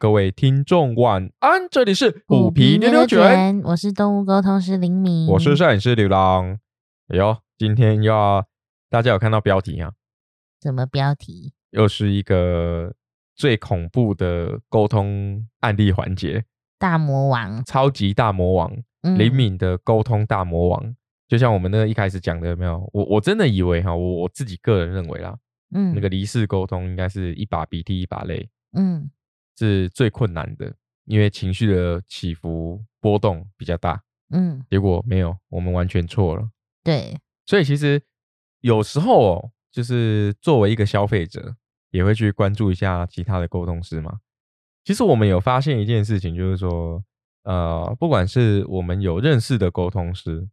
[0.00, 6.58] 各位听众晚安，这里是虎皮牛牛卷，我是动物沟通师林敏，我是摄影师刘浪。
[7.08, 8.46] 哎呦，今天要
[8.88, 9.92] 大家有看到标题啊？
[10.62, 11.52] 什么标题？
[11.72, 12.94] 又是一个
[13.36, 16.46] 最恐怖的沟通案例环节——
[16.80, 18.72] 大魔王，超级大魔王
[19.02, 20.96] 林敏的沟通大魔王。
[21.28, 22.88] 就像我们那个一开始讲的，有没有？
[22.94, 25.36] 我我真的以为哈，我我自己个人认为啦，
[25.74, 29.10] 嗯，那个离世沟通应该是一把鼻涕一把泪，嗯。
[29.66, 30.74] 是最困难的，
[31.04, 34.02] 因为情绪的起伏波动比较大。
[34.30, 36.48] 嗯，结果没有，我们完全错了。
[36.82, 38.02] 对，所以其实
[38.60, 41.54] 有时候哦，就是作为一个消费者，
[41.90, 44.20] 也会去关注一下其他的沟通师嘛。
[44.82, 47.04] 其实我们有发现一件事情，就是说，
[47.42, 50.48] 呃，不管是我们有认识的沟通师，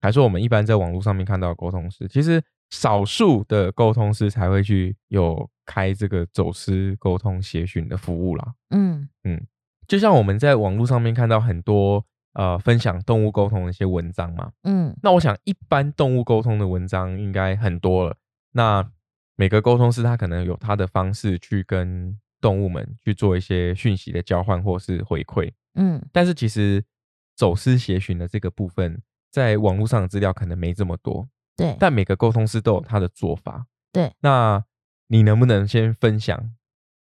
[0.00, 2.42] 还是我们一般在网络上面看到的沟通师，其实。
[2.72, 8.54] 少数的沟通师才会去有开这个走私沟通协询的服务啦。
[8.70, 9.40] 嗯嗯，
[9.86, 14.52] 就像我们在网络上面看到很多呃分享动物沟通的一些文章嘛。
[14.62, 18.16] 嗯，那我想一般动物沟通的文章应该很多了。
[18.52, 18.86] 那
[19.36, 25.50] 每个沟通师他可能有他的方式去跟动物们去做一些讯息的交换或是回馈。
[25.74, 26.84] 嗯，但是其实
[27.34, 31.28] 走私协询的这个部分，在网络上的资料可能没这么多。
[31.56, 33.66] 对，但每个沟通师都有他的做法。
[33.92, 34.62] 对，那
[35.08, 36.50] 你能不能先分享，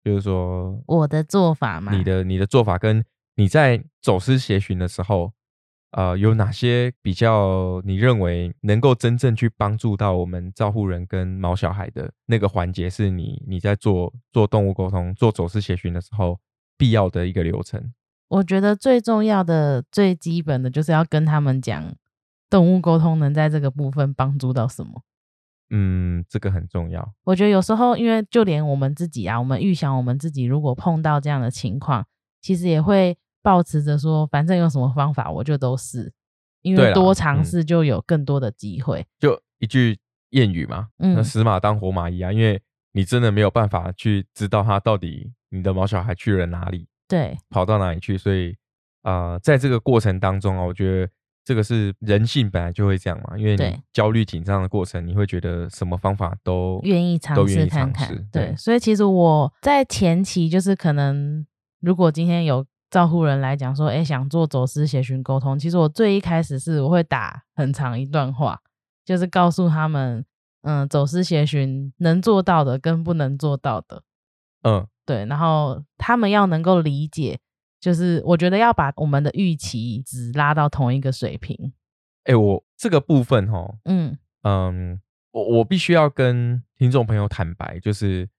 [0.03, 1.95] 就是说我的做法嘛？
[1.95, 3.03] 你的你的做法跟
[3.35, 5.31] 你在走私协寻的时候，
[5.91, 16.39] 呃，有哪些比较你认为能够真正去帮助到我们照护人跟毛小孩的那个环节，是你你在做做动物沟通、做走私协寻的时候
[16.77, 17.93] 必要的一个流程？
[18.27, 21.95] 我觉得最重要的、最基本的就是要跟他们讲。
[22.49, 25.03] 动物沟通能在这个部分帮助到什么？
[25.73, 27.13] 嗯，这个很重要。
[27.23, 32.05] 我觉得有时候，因为就连我们自己啊，我们预想我们自己如果碰到这样的情况，
[32.41, 36.11] 其实也会抱持着说，反正有什么方法我就都试，
[36.61, 39.05] 因为多尝试就有更多的机会。
[39.17, 39.97] 就一句
[40.31, 48.57] 谚语嘛，那死马当活马医啊，因为你真的没有办法去知道他到底你的毛小孩去了哪里，对，跑到哪里去，所以
[49.03, 51.09] 啊，在这个过程当中啊，我觉得。
[51.43, 58.27] 这个是人性本来就会这样嘛，因为你焦虑紧张的过程，你会觉得什么方法都愿意尝试看看。
[58.31, 61.45] 对，所以其实我在前期就是可能，
[61.79, 68.59] 如果今天有照护人来讲说，哎，想做走私协寻沟通，其实我最一开始是我会打很长一段话，
[69.03, 70.23] 就是告诉他们，
[70.61, 74.03] 嗯，走私协寻能做到的跟不能做到的，
[74.61, 77.39] 嗯，对，然后他们要能够理解。
[77.81, 81.73] 就是我觉得要把我们的预期值拉到同一个水平。
[82.23, 88.29] 哎，我这个部分哈，嗯嗯，我我必须要跟听众朋友坦白，就是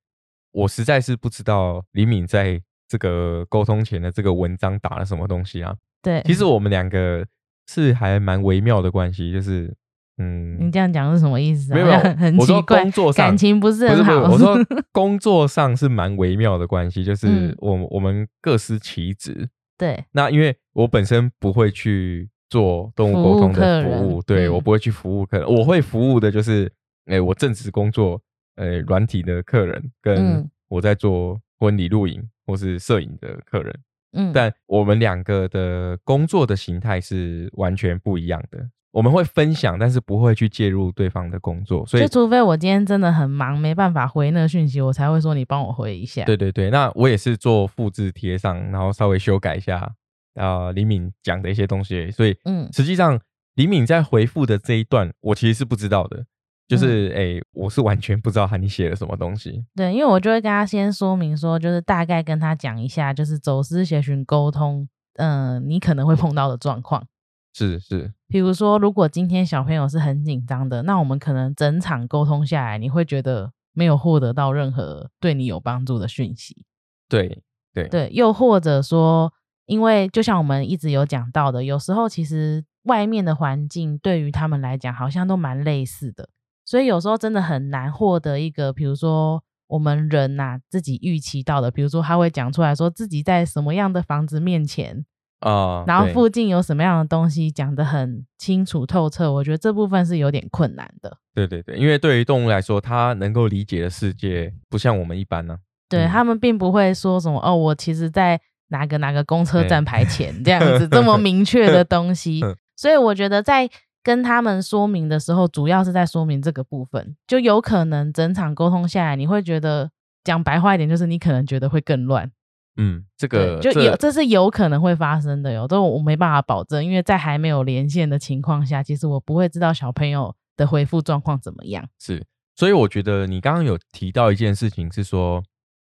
[0.53, 5.77] 我实在是不知道李敏在这个沟通前的这个文章打了什么东西啊。
[6.01, 7.27] 对，其实我们两个
[7.67, 9.75] 是还蛮微妙的关系，就是。
[10.23, 11.75] 嗯，你这样讲是什么意思？
[11.75, 12.85] 没有， 很奇怪，
[13.17, 14.31] 感情不是很好。
[14.31, 14.57] 我说
[14.93, 19.49] 工作上是蛮微妙的关系，就是我我们各司其职。
[19.77, 26.71] 对，那因为我本身不会去做动物沟通的服务，对我不会去服务客人，我会服务的就是，
[27.07, 28.21] 哎，我正职工作，
[28.57, 33.81] 呃，软体的客人，跟我在做婚礼录影或是摄影的客人。
[34.15, 38.69] 嗯，但我们两个的工作的形态是完全不一样的。
[38.93, 46.25] 我们会分享，但是不会去介入对方的工作，所以除非我今天真的很忙，没办法回那个讯息，我才会说你帮我回一下。
[46.25, 49.91] 对对对，那我也是做复制贴上，然后稍微修改一下
[50.35, 53.19] 啊李敏讲的一些东西，所以嗯，实际上
[53.55, 56.25] 李敏在回复的这一段，我其实是不知道的，
[56.69, 59.65] 就是哎，我是完全不知道他 你写了什么东西。
[59.75, 67.07] 对，因为我就会跟他先说明说，就是大概跟他讲一下，就是走私协寻沟通，嗯，你可能会碰到的状况。
[67.55, 76.65] 是是，比如说，如果今天小朋友是很紧张的，那我们可能整场沟通下来，你会觉得没有获得到任何对你有帮助的讯息。
[77.11, 77.43] 对
[77.75, 79.31] 对对，又或者说，
[79.67, 86.31] 因为就像我们一直有讲到的，有时候其实外面的环境对于他们来讲好像都蛮类似的，
[86.65, 95.05] 所以有时候真的很难获得一个，比如说我们人呐自己预期到的，比如说他会讲出来说自己在什么样的房子面前。
[95.43, 101.17] 啊，然后附近有什么样的东西讲得很清楚透彻，我觉得这部分是有点困难的。
[101.35, 105.57] 对对对，因为对于动物来说，它能够理解的世界不像我们一般呢。
[105.89, 112.41] 对他们并不会说什么哦，我其实在哪个哪个公车站牌前这样子这么明确的东西。
[112.77, 113.69] 所以我觉得在
[114.03, 119.91] 跟他们说明的时候，主要是在说明这个部分，就有可能整场沟通下来，你会觉得
[120.25, 122.31] 讲白话一点，就是你可能觉得会更乱。
[122.77, 131.87] 嗯，这个就有这是有可能会发生的哟，都我没办法保证，因为在还没有连线的情况下，其实我不会知道小朋友的回复状况怎么样。
[131.99, 132.25] 是，
[132.57, 135.43] 所以我觉得你刚刚有提到一件事情是说，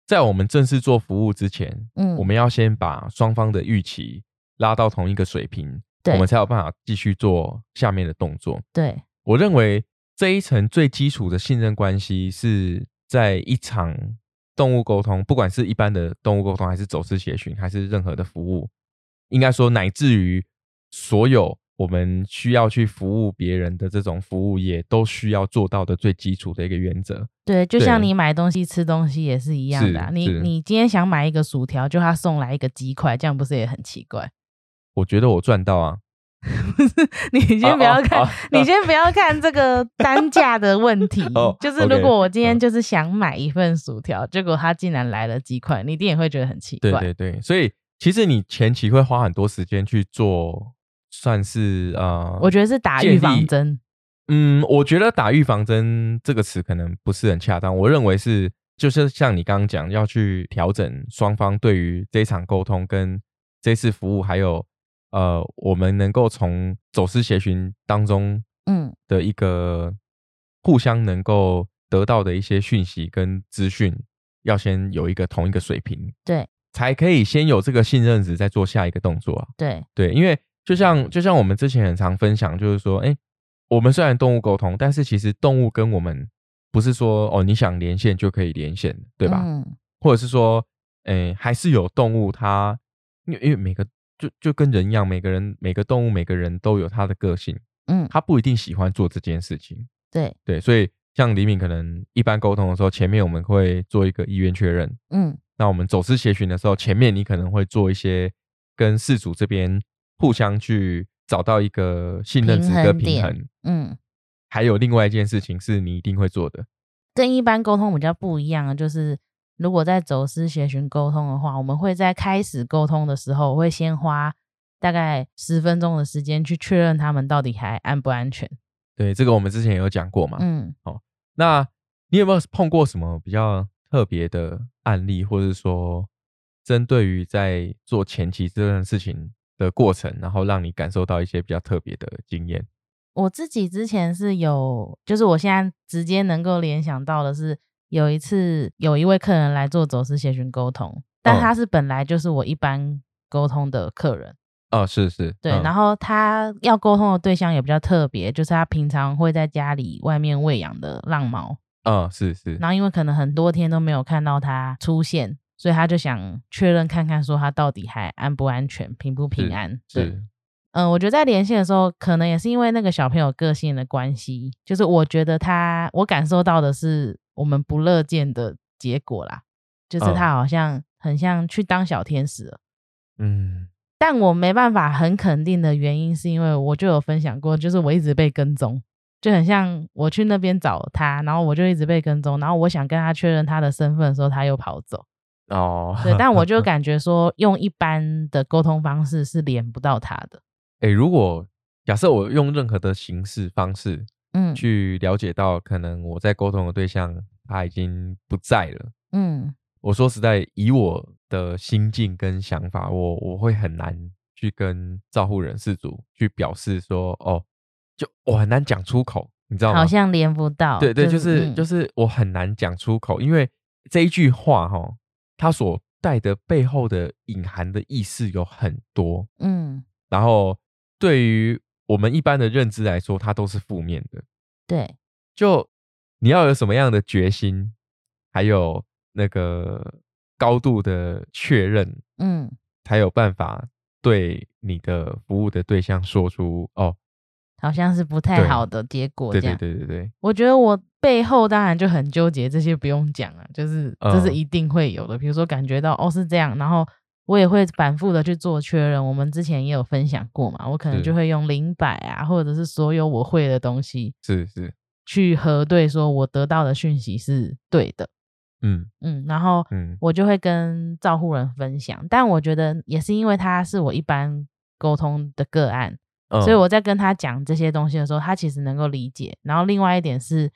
[0.05, 4.21] 在我们正式做服务之前，嗯，我们要先把双方的预期
[4.57, 5.81] 拉到同一个水平，
[6.11, 8.61] 我们才有办法继续做下面的动作。
[8.73, 9.85] 对我认为
[10.17, 13.95] 这一层最基础的信任关系是在一场。
[14.55, 18.69] 动物沟通，不管是一般的动物沟通，还是走私协寻，还是任何的服务，
[19.29, 20.43] 应该说乃至于
[20.91, 27.27] 所有我们需要去服务别人的这种服务业，都需要做到的最基础的一个原则。
[27.43, 30.09] 对，就像你买东西、吃东西也是一样的。
[30.13, 34.31] 你你今天想买一个薯条，就他送来一个鸡块，这样不是也很奇怪？
[34.95, 35.97] 我觉得我赚到啊。
[36.77, 36.93] 不是，
[37.31, 41.23] 你先不要看，你先不要看这个单价的问题。
[41.59, 46.91] 就是如果我今天就是想买一份薯条，结果它竟然来了几块，你一定也会觉得很奇怪。
[46.91, 50.73] 对对对，所以其实你前期会花很多时间去做，
[51.09, 53.79] 算是呃，我觉得是打预防针。
[54.27, 57.75] 嗯，我觉得打预防针这个词可能不是很恰当。
[57.75, 63.19] 我认为是，就是像你刚刚讲，要去调整双方对于这场沟通跟
[63.61, 64.65] 这次服务还有。
[65.15, 69.95] 呃，我们能够从走私协寻当中，嗯，的一个
[70.61, 73.97] 互相能够得到的一些讯息跟资讯，
[74.43, 79.47] 要先有一个同一个水平，对，才可以先有这个信任值，再做下一个动作啊。
[79.55, 83.15] 对对，因为就像就像我们之前很常分享，就是说，哎，
[83.69, 86.27] 我们虽然动物沟通，但是其实动物跟我们
[86.73, 89.41] 不是说哦，你想连线就可以连线，对吧？
[89.45, 90.67] 嗯，或者是说，
[91.03, 92.77] 哎，还是有动物它，
[93.27, 93.87] 因为因为每个。
[94.17, 97.57] 就就跟人一样，每个人每个动物每个人都有他的个性，
[97.87, 100.35] 嗯，他不一定喜欢做这件事情，对。
[100.45, 108.31] 对，所以像李敏可能一般沟通的时候，前面我们会做一个意愿确认，嗯，那我们走私协寻的时候，前面你可能会做一些
[108.75, 109.81] 跟事主这边
[110.17, 113.97] 互相去找到一个信任值的平衡，嗯，
[114.49, 116.65] 还有另外一件事情是你一定会做的，
[117.13, 119.17] 跟一般沟通比较不一样，就是。
[119.57, 124.33] 如果在走私协寻沟通的话，我们会在开始沟通的时候，会先花
[124.79, 128.49] 大概十分钟的时间去确认他们到底还安不安全。
[128.97, 130.37] 对，这个我们之前也有讲过嘛。
[130.41, 131.01] 嗯，好，
[131.35, 131.65] 那
[132.09, 136.05] 你有没有碰过什么比较特别的案例，或者说
[136.63, 142.67] 针对于在做前期这件事情的过程，然后让你感受到一些比较特别的经验？
[143.13, 147.57] 我自己之前是有，就是我现在直接能够联想到的是。
[147.95, 154.35] 有一次，有一位客人来做走私协寻沟通，但他是本来就是我一般沟通的客人。
[154.71, 155.53] 哦，是是，对。
[155.61, 161.57] 然后他要沟通的对象也比较特别，就是他平常会在家里外面喂养的浪猫。
[161.83, 162.55] 嗯，是是。
[162.55, 169.79] 然后因为可能很多天都没有看到他出现，所以他就想确认看看，说他到底还安不安全，平不平安。
[169.87, 170.21] 是。
[170.73, 177.17] 嗯，我觉得在连线的时候，可能也是因为那个小朋友个性的关系，就是我觉得他，我感受到的是。
[177.35, 179.43] 我们不乐见的结果啦，
[179.87, 182.59] 就是他好像很像去当小天使了，
[183.19, 183.67] 嗯，
[183.99, 188.81] 但我没办法很肯定的原因，是因为我就有分享过，就是我一直被跟踪，
[189.21, 195.05] 就很像我去那边找他，然后我就一直被跟踪，然后我想跟他确认他的身份的时候，他又跑走，
[195.47, 196.61] 哦，对，但我就。
[196.61, 200.41] 感觉说用一般的沟通方式是连不到他的，
[200.79, 201.47] 哎，如果
[201.85, 204.05] 假设我用任何的形式方式。
[204.35, 207.15] 嗯，去了解到可能我在沟通的对象
[207.47, 208.91] 他已经不在了。
[209.13, 213.97] 嗯，我说实在，以我的心境跟想法，我我会很难
[214.35, 217.41] 去跟照护人事组去表示说，哦，
[217.95, 219.79] 就我很难讲出口，你知道吗？
[219.79, 220.79] 好像连不到。
[220.79, 223.49] 对对，就是就是我很难讲出口，因为
[223.89, 224.97] 这一句话哈，
[225.37, 229.25] 它所带的背后的隐含的意思有很多。
[229.39, 230.59] 嗯，然后
[230.99, 231.61] 对于。
[231.87, 234.23] 我们一般的认知来说，它都是负面的。
[234.65, 234.95] 对，
[235.35, 235.69] 就
[236.19, 237.73] 你要有什么样的决心，
[238.31, 239.93] 还有那个
[240.37, 242.51] 高度的确认，嗯，
[242.83, 243.67] 才有办法
[244.01, 246.95] 对你的服务的对象说出哦，
[247.61, 249.31] 好像是不太好的结果。
[249.31, 255.17] 对对对对对，我觉得我背后当然就很纠结，这些不用讲啊，就是这是一定会有的。
[255.17, 256.87] 比如说感觉到哦是这样，然后。
[257.25, 264.73] 我也会反复的去做确认，我们之前也有分享过嘛，我可能就会用零百啊，或者是所有我会的东西，是是，
[265.05, 268.07] 去核对说我得到的讯息是对的，
[268.61, 268.85] 嗯。
[269.01, 275.97] 嗯，然后嗯，我就会跟照护人分享，但我觉得也是因为他是我一般沟通的个案，
[276.29, 279.37] 所以我在跟他讲这些东西的时候，他其实能够理解。
[279.41, 280.51] 然后另外一点是，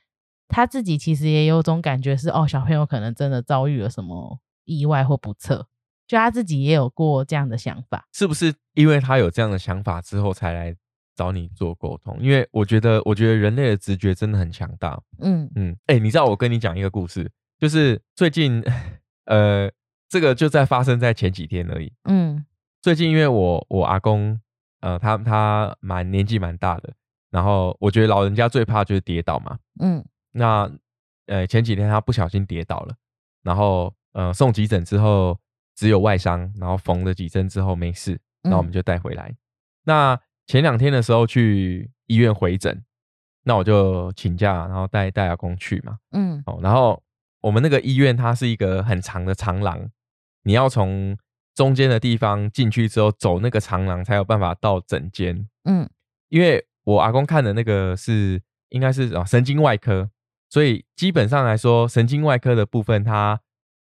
[0.48, 5.68] 他自己其实也有种感觉是，哦，小朋友可能真的遭遇了什么意外或不测。
[6.10, 8.52] 就他自己也有过这样的想法，是不是？
[8.74, 10.76] 因为他有这样的想法之后，才来
[11.16, 12.18] 找你做沟通。
[12.20, 15.00] 因为我觉得，我觉得人类的直觉真的很强大。
[15.20, 18.64] 嗯嗯，哎，你知道我跟你讲一个故事，就是最近，
[19.26, 19.72] 呃，
[20.10, 21.94] 这个就在发生在前几天而已。
[22.06, 22.44] 嗯，
[22.82, 24.42] 最近因为我我阿公，
[24.82, 26.92] 呃，他他蛮年纪蛮大的，
[27.30, 29.60] 然后我觉得老人家最怕就是跌倒嘛。
[29.80, 30.68] 嗯，那
[31.28, 32.96] 呃前几天他不小心跌倒了，
[33.44, 33.94] 然后。
[34.14, 35.40] 呃，送急诊之后
[35.80, 39.34] 只有外伤，然后缝了几针之后没事，那我们就带回来。
[39.86, 42.84] 那前两天的时候去医院回诊，
[43.46, 46.00] 那我就请假，然后带带阿公去嘛。
[46.12, 47.02] 嗯，哦，然后
[47.40, 49.90] 我们那个医院它是一个很长的长廊，
[50.44, 51.18] 你要从
[51.56, 55.48] 中间的地方进去之后走那个长廊才有办法到诊间。
[55.64, 55.90] 嗯，
[56.28, 60.10] 因为我阿公看的那个是应该是啊神经外科，
[60.50, 63.40] 所以基本上来说神经外科的部分它。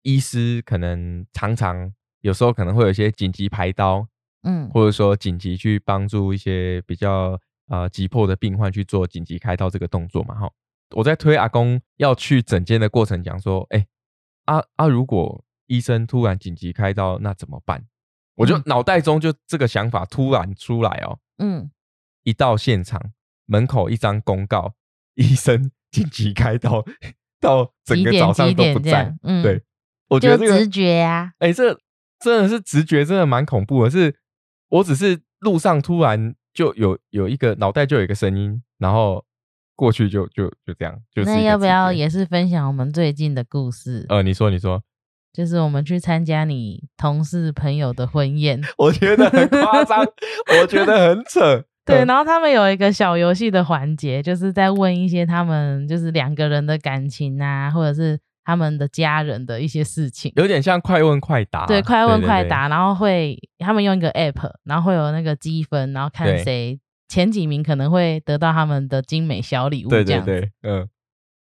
[0.04, 4.08] 医师可能常常有时候可能会有一些紧急排刀，
[4.44, 10.52] 嗯，或者说紧急去帮助一些比较呃急迫的病患去做紧急开刀这个动作嘛，哈。
[10.96, 13.88] 我在推阿公要去诊间的过程讲说，哎，
[14.46, 17.86] 啊啊，如果医生突然紧急开刀，那怎么办？
[18.36, 21.72] 我就脑袋中就这个想法突然出来哦，嗯，
[22.24, 23.00] 一到现场
[23.46, 24.74] 门口一张公告，
[25.16, 26.84] 医生紧急开刀，
[27.40, 29.64] 到整个早上都不在，嗯，对。
[30.12, 31.74] 我觉得这个直觉呀，哎，这
[32.20, 33.90] 真的是直觉，真的蛮恐怖的。
[33.90, 34.14] 是，
[34.68, 39.24] 我只是路上突然就有有一个脑袋就有一个声音，然后
[39.74, 41.00] 过去就就就这样。
[41.26, 44.06] 那要不要也是分享我们最近的故事？
[44.10, 44.84] 呃，你说，你说，
[45.32, 50.06] 就是我们去参加你同事朋友的婚宴，我觉得很夸张，
[50.62, 51.64] 我觉得很扯。
[51.86, 58.20] 对，然后他们有一个小游戏的环节，就是在问一些他们就是两个人的感情啊，或者是。
[58.44, 61.66] 他们的家人的一些事情，有点像快问快答。
[61.66, 69.90] 对，快问快答，然后会他们用一个 app，然后会有那个积分，然后看谁前几名可能会得到他们的精美小礼物。
[69.90, 70.88] 对对对，嗯。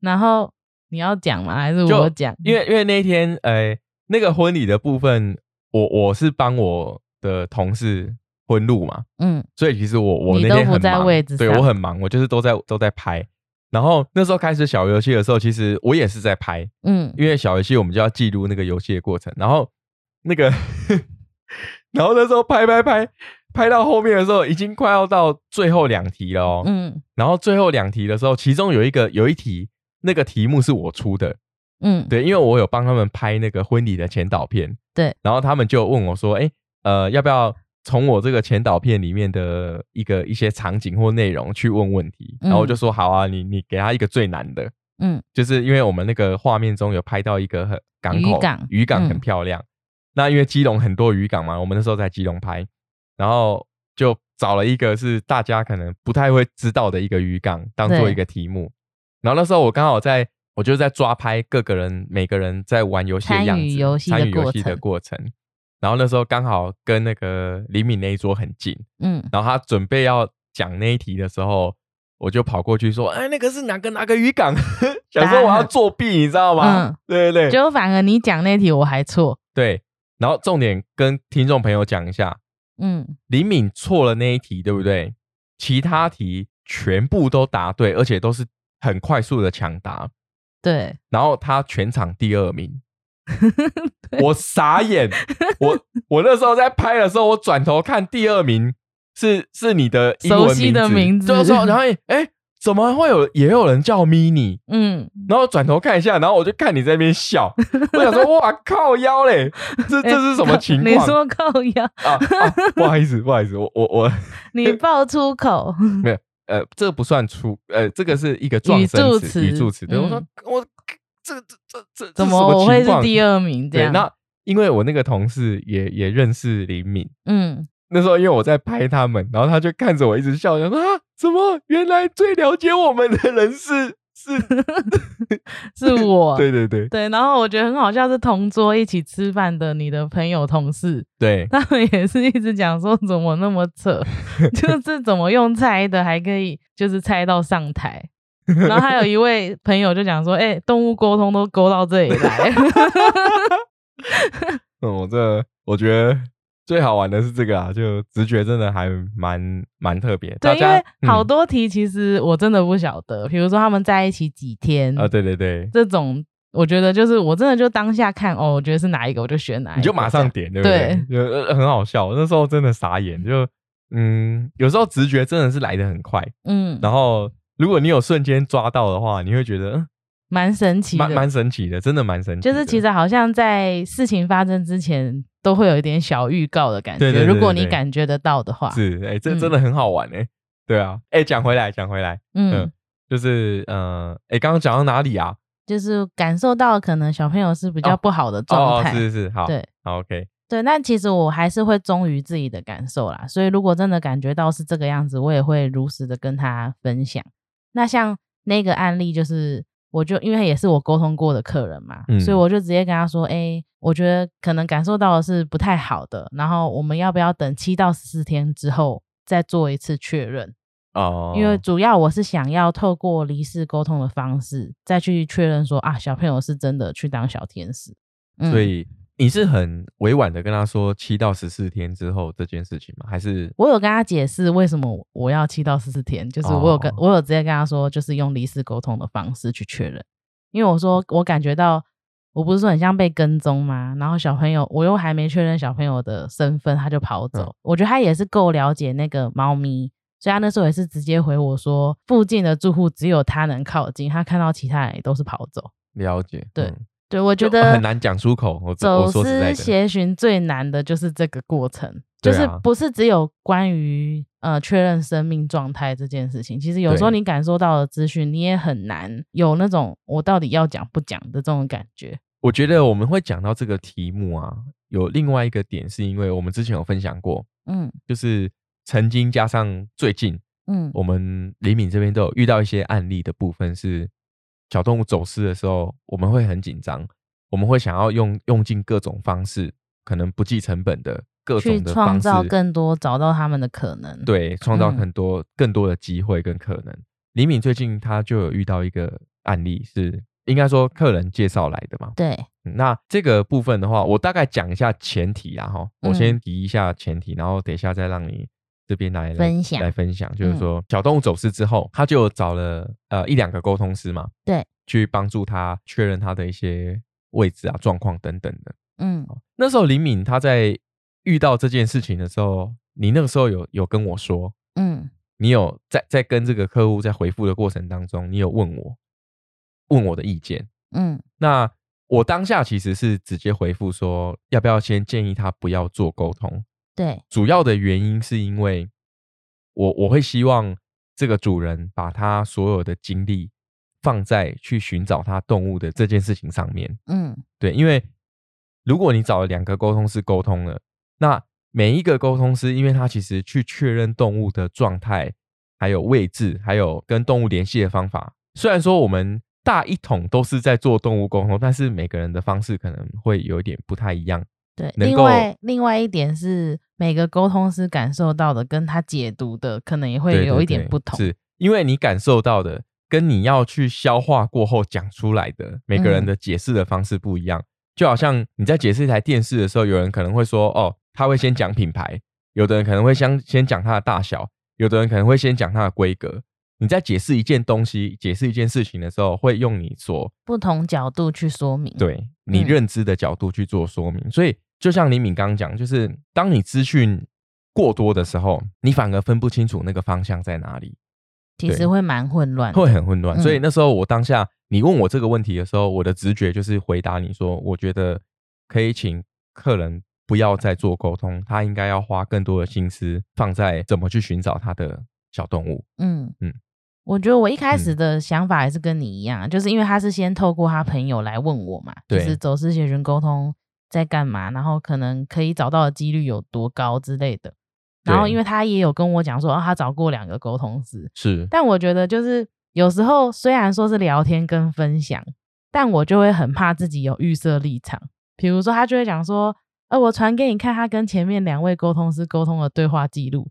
[0.02, 0.52] 然后
[0.90, 1.56] 你要讲吗？
[1.56, 2.36] 还是我讲？
[2.44, 5.38] 因为因为那天，呃，那个婚礼的部分，
[5.72, 8.14] 我我是帮我的同事
[8.46, 11.06] 婚录嘛，嗯，所以其实我我那天很忙，
[11.38, 13.26] 对我很忙，我就是都在都在拍。
[13.74, 19.34] 然后那时候开始小游戏的时候，其实我也是在拍，嗯，因为小游戏我们就要记录那个游戏的过程。
[19.36, 19.68] 然后
[20.22, 20.54] 那个，
[21.92, 23.10] 然后那时候拍拍拍，
[23.52, 27.02] 拍到后面的时候，已经快要到最后两题了哦，嗯。
[27.16, 29.70] 然后最后两题的时候，其中有一个有一题，
[30.04, 31.38] 那个题目是我出的，
[31.82, 35.16] 嗯，对，因为我有帮他们拍那个婚礼的前导片，对。
[35.24, 36.52] 然后他们就问我说：“哎，
[36.84, 49.62] 呃，要不要？”从我这个前导片里面的一个一些场景或内容去问问题，然后我就说好啊，你你给他一个最难的，嗯，就是因为我们那个画面中有拍到一个很港口渔港很漂亮，
[50.14, 52.66] 那因为基隆很多渔港嘛，我们那时候在基隆拍，
[53.18, 58.72] 然后就找了一个是大家可能不太会知道的一个渔港当做一个题目，
[59.22, 65.18] 然后那时候我刚好在，我就在抓拍各个人每个人在玩游戏的样子，参与游戏的过程。
[65.84, 71.76] 然后那时候刚好跟那个李敏那一桌很近，嗯，然后他准备要讲那一题的时候，
[72.20, 74.56] 我就跑过去说：“哎，那个是哪个哪个渔港？”
[75.12, 76.88] 想说我要作弊，你知道吗？
[76.88, 77.52] 嗯，对对对。
[77.52, 79.38] 就反而你讲那题我还错。
[79.54, 79.82] 对，
[80.20, 82.38] 然后重点跟听众朋友讲一下，
[82.82, 85.14] 嗯，李敏错了那一题，对不对？
[85.58, 88.46] 其他题全部都答对，而且都是
[88.80, 90.10] 很快速的抢答。
[90.62, 92.82] 对，然后他全场第二名。
[94.22, 95.10] 我傻眼，
[95.60, 95.78] 我
[96.10, 98.74] 我那时候在拍的时候，我转头看第二名
[99.16, 102.28] 是是你的英文名字，就说然后哎，
[102.62, 104.60] 怎么会有也有人叫 mini？
[104.68, 107.54] 嗯，然后转头看一下，然后我就看你在那边笑，
[107.94, 109.52] 我想说哇靠腰嘞，
[109.90, 110.94] 这 这是什么情况？
[110.94, 112.18] 你说靠腰啊？
[112.76, 114.12] 不好意思，不好意思，我我我
[114.54, 116.18] 你爆粗口没有？
[116.46, 120.66] 呃，这不算粗，呃，这个是一个状声词语助词，对我说我。
[121.96, 123.70] 这怎么我会是第二名？
[123.70, 124.10] 这样那
[124.46, 134.38] 因为我那个同事也也认识林敏，嗯，那时候因为我在拍他们，然后他就看着我一直笑，说啊，怎么原来最了解我们的人是是
[135.78, 136.36] 是我？
[136.38, 144.02] 对对对对，然后我觉得很好笑，是同桌一起吃饭的你的朋友同事，对他们也是一直讲说怎么那么扯，
[144.54, 148.04] 就是怎么用猜的还可以，就是猜到上台。
[148.68, 152.52] 然后还有一位朋友就讲说：“哎，动物沟通都沟到这里来。
[154.82, 156.18] ”嗯，我这我觉得
[156.66, 160.36] 最好玩的是这个啊，就直觉真的还蛮蛮特别。
[160.42, 171.06] 对，因为好多题其实我真的不晓得，比如说他们在一起几天啊，对对对，这种我觉得就是我真的就当下看哦，我觉得是哪一个我就选哪一个，你就马上点，对不对？
[171.10, 173.48] 就很好笑，那时候真的傻眼，就
[173.96, 179.88] 嗯，有时候直觉真的是来的很快，嗯，然后如果你有瞬间抓到的话，你会觉得
[180.30, 182.42] 蛮神奇，蛮蛮神奇的，真的蛮神奇。
[182.42, 190.28] 就是其实好像在事情发生之前都会有一点小预告的感觉，对如果你感觉得到的话，是哎，这真的很好玩哎，
[190.66, 192.72] 对啊，哎，讲回来讲回来，嗯，
[193.08, 195.36] 就是嗯，哎，刚刚讲到哪里啊？
[195.66, 207.24] 就是感受到可能小朋友是比较不好的状态，是是是，好，对，好，OK，对，那其实我还是会忠于自己的感受啦，所以如果真的感觉到是这个样子，我也会如实的跟他分享。
[207.74, 220.54] 那像那个案例，就是我就因为也是我沟通过的客人嘛，所以我就直接跟他说，哎，我觉得可能感受到的是不太好的，然后我们要不要等七到十四天之后再做一次确认？
[220.94, 227.96] 哦，因为主要我是想要透过离世沟通的方式，再去确认说啊，小朋友是真的去当小天使。
[228.52, 233.06] 所以你是很委婉的跟他说七到十四天之后这件事情吗？
[233.10, 236.30] 还是我有跟他解释为什么我要七到十四天？
[236.30, 240.04] 就是我有跟我有直接跟他说，就是用离世沟通的方式去确认。
[240.52, 241.84] 因为我说我感觉到，
[242.34, 243.96] 我不是说很像被跟踪吗？
[244.00, 247.56] 然后小朋友我又还没确认小朋友的身份，他就跑走。
[247.62, 249.92] 我觉得他也是够了解那个猫咪。
[250.20, 255.72] 所以他那时候也是直接回我说，附近的住户只有他能靠近，他看到其他人也都是跑走。
[255.96, 256.74] 了解，对
[257.14, 258.74] 对，我觉得很难讲出口。
[258.76, 272.18] 走私协寻最难的就是这个过程，就是不是只有关于呃确认生命状态这件事情，其实有时候你感受到的资讯，你也很难有那种我到底要讲不讲的这种感觉。
[272.42, 274.54] 我觉得我们会讲到这个题目啊，
[274.90, 278.50] 有另外一个点是因为我们之前有分享过，嗯，就是。
[278.86, 284.10] 曾经加上最近，嗯，我们李敏这边都有遇到一些案例的部分是
[284.74, 287.08] 小动物走失的时候，我们会很紧张，
[287.52, 289.72] 我们会想要用用尽各种方式，
[290.04, 296.92] 可能不计成本的各种的方式创造更多找到他们的可能，对，创造很多更多的机会跟可能。
[297.34, 302.12] 李敏最近他就有遇到一个案例，是应该说客人介绍来的嘛？
[302.16, 308.48] 对，那这个部分的话，我大概讲一下前提啊，哈，我先提一下前提，然后等一下再让你。
[308.94, 317.02] 这边来分享来分享，就是说小动物走失之后，他就找了呃一两个沟通师嘛，对，去帮助他确认他的一些
[317.32, 318.76] 位置啊、状况等等的。
[319.00, 319.26] 嗯，
[319.56, 320.78] 那时候林敏他在
[321.24, 328.96] 遇到这件事情的时候，你那个时候有有跟我说，嗯，你有在在跟这个客户在回复的过程当中，你有问我
[329.88, 331.68] 问我的意见，嗯，那
[332.08, 336.64] 我当下其实是直接回复说，要不要先建议他不要做沟通。
[336.96, 338.90] 对，主要的原因是因为
[339.74, 340.76] 我我会希望
[341.16, 343.50] 这个主人把他所有的精力
[344.02, 347.00] 放在去寻找他动物的这件事情上面。
[347.08, 348.04] 嗯，对，因为
[348.84, 350.82] 如果你找了两个沟通师沟通了，
[351.18, 355.34] 那每一个沟通师，因为他其实去确认动物的状态、
[355.80, 364.46] 还有位置、还有跟动物联系的方法，虽然说我们大一统都是在做动物沟通，但是每个人的方式可能会有一点不太一样。
[364.76, 371.18] 对，另外另外一点是，每个沟通师感受到的跟他解读的，可能也会有一点不同。
[371.18, 377.64] 是因为你感受到的，跟你要去消化过后讲出来的，每个人的解释的方式不一样。
[377.96, 382.18] 就好像你在解释一台电视的时候，有人可能会说：“哦，他会先讲品牌；
[382.54, 386.42] 有的人可能会先先讲它的大小；有的人可能会先讲它的规格。”
[386.80, 394.30] 你在解释一件东西、解释一件事情的时候，会用你所不同角度去说明，对你认知的角度去做说明。
[394.32, 397.26] 所以，就像李敏刚刚讲，就是当你资讯
[397.72, 400.98] 过多的时候，你反而分不清楚那个方向在哪里，
[401.58, 403.42] 其实会蛮混乱，会很混乱。
[403.42, 408.20] 所以那时候我当下你问我这个问题的时候，我的直觉就是回答你说，我觉得
[408.68, 415.86] 可以请客人不要再做沟通，他应该要花更多的心思放在怎么去寻找他的小动物。
[415.98, 416.54] 嗯嗯。
[417.06, 423.56] 我觉得我一开始的想法还是跟你一样，就是因为他是先透过他朋友来问我嘛，就是走私协群沟通
[423.94, 427.54] 在干嘛，然后可能可以找到的几率有多高之类的。
[428.04, 431.48] 然后因为他也有跟我讲说，哦，他找过两个沟通师，是。
[431.52, 435.24] 但我觉得就是有时候虽然说是聊天跟分享，
[435.72, 438.02] 但我就会很怕自己有预设立场。
[438.36, 439.56] 比如说他就会讲说，
[439.90, 443.48] 呃，我传给你看他跟前面两位沟通师沟通的对话记录。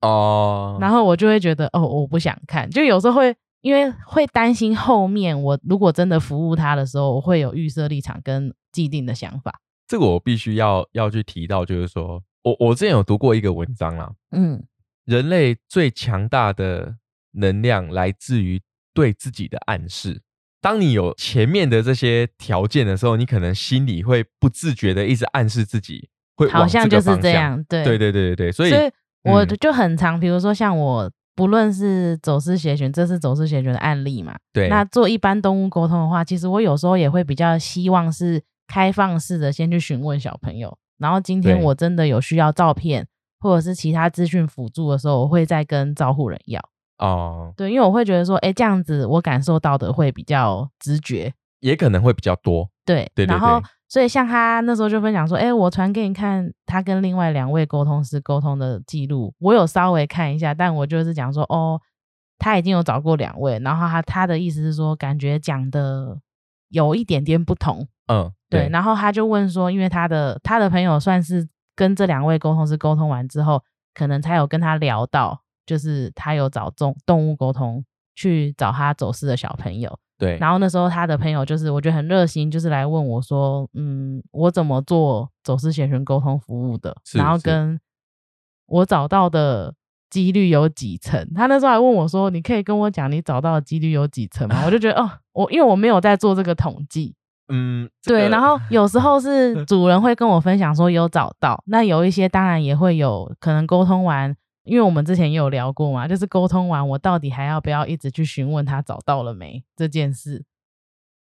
[0.00, 9.60] 哦，然后我就会觉得，哦，我不想看，就有时候会因为会担心后面我如果真的服务他的时候，我会有预设立场跟既定的想法。
[9.86, 14.62] 这个我必须要要去提到，就是说我我之前有读过一个文章啦，嗯，
[15.04, 16.96] 人类最强大的
[17.32, 18.60] 能量来自于
[18.92, 20.22] 对自己的暗示，
[20.60, 28.90] 当你有前面的这些条件的时候，你可能心里会不自觉的一直暗示自己会好像就是这样，对对对对对，所以所以
[29.24, 43.06] 我就很常，比如说像我不论是走私协寻，这是走私协寻的案例嘛，对，那做一般动物沟通的话，其实我有时候也会比较希望是开放式的，先去询问小朋友，然后今天我真的有需要照片
[43.40, 46.60] 或者是其他资讯辅助的时候，我会再跟照护人要。
[46.98, 52.70] 哦，对，因为我会觉得说，哎，这样子我感受到的会比较直觉，也可能会比较多。
[52.84, 61.80] 对，对，然后所以像他那时候就分享说，哎，我传给你看他跟另外两位沟通师沟通的记录，我有稍微看一下，但我就是讲说，哦，
[62.38, 66.18] 他已经有找过两位，然后他他的意思是说，感觉讲的
[66.68, 67.88] 有一点点不同。
[68.06, 73.62] 嗯，对，然后他就问说，因为他的他的朋友算是跟这两位沟通师沟通完之后，
[73.94, 75.40] 可能才有跟他聊到。
[75.66, 77.82] 就是他有找动动物沟通
[78.14, 80.36] 去找他走失的小朋友，对。
[80.36, 86.94] 然后那时候他的朋友就是我觉得很热心，就是来问我说：“嗯，我怎么做走失险群沟通服务的？
[87.14, 87.80] 然后跟
[88.66, 89.74] 我找到的
[90.10, 97.16] 几率有几成？”他那时候还问我说：“你可以跟我讲你找到的几率有几成吗？”我就觉得哦，我因为我没有在做这个统计，
[97.48, 98.28] 嗯，对。
[98.28, 104.36] 然后有时候是 主人会跟我分享说有找到，那有一些当然也会有可能沟通完。
[104.64, 110.42] 因为我们之前也有聊过嘛，就是沟通完，我到底还要不要一直去询问他找到了没这件事，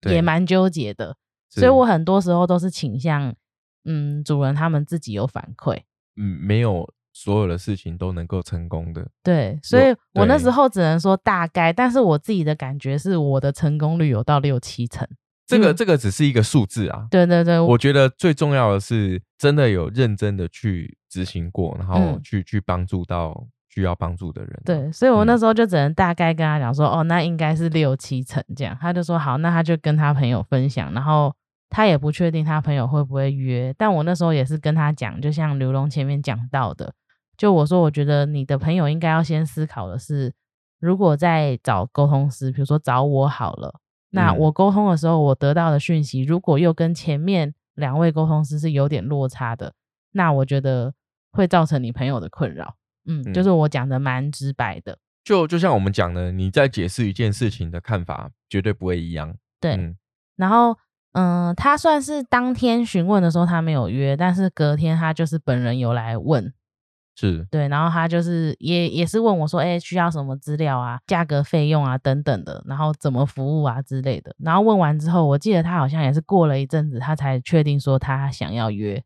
[0.10, 1.18] 也蛮纠结的。
[1.50, 3.36] 所以我很多时候都是倾向，
[3.84, 5.82] 嗯，主人他们自己有反馈。
[6.16, 9.06] 嗯，没有所有的事情都能够成功的。
[9.22, 15.06] 对，所以我那时候只能说大概，但是我自己的感觉是我的成功率有到六七成。
[15.48, 17.08] 这个这个只是一个数字啊。
[17.12, 24.62] 对对对，我觉得最重要的是真的有认真的去执行过，然后去去帮助到需要帮助的人。
[24.66, 28.76] 对，所以我那时候就只能大概跟他讲说，哦，那应该是六七成这样。
[28.82, 31.34] 他就说好，那他就跟他朋友分享，然后
[31.70, 33.74] 他也不确定他朋友会不会约。
[33.78, 36.94] 但我那时候也是跟他讲，就像刘龙前面讲到的，
[37.38, 40.34] 就我说我觉得你的朋友应该要先思考的是，
[40.80, 43.82] 如果在找沟通师，比如说找我好了。
[44.16, 49.74] 那我沟通的时候，我得到的讯息，如果又跟前面两位沟通师是有点落差的，
[50.14, 50.94] 那我觉得
[51.32, 52.76] 会造成你朋友的困扰。
[53.06, 54.98] 嗯，就是我讲的蛮直白的。
[55.24, 59.36] 就就像我们讲的，你在解释一件事情的看法绝对不会一样。
[59.60, 59.96] 对。
[60.36, 60.78] 然后，
[61.14, 66.54] 嗯，他算是当天询问的时候他没有约，但是隔天他就是本人有来问。
[67.16, 74.36] 是对，然后他就是也也是问我说，哎，需要什么资料啊，价格、费用啊等等的，然后怎么服务啊之类的。
[74.40, 79.02] 然后问完之后，我记得他好像也是过了一阵子，他才确定说他想要约。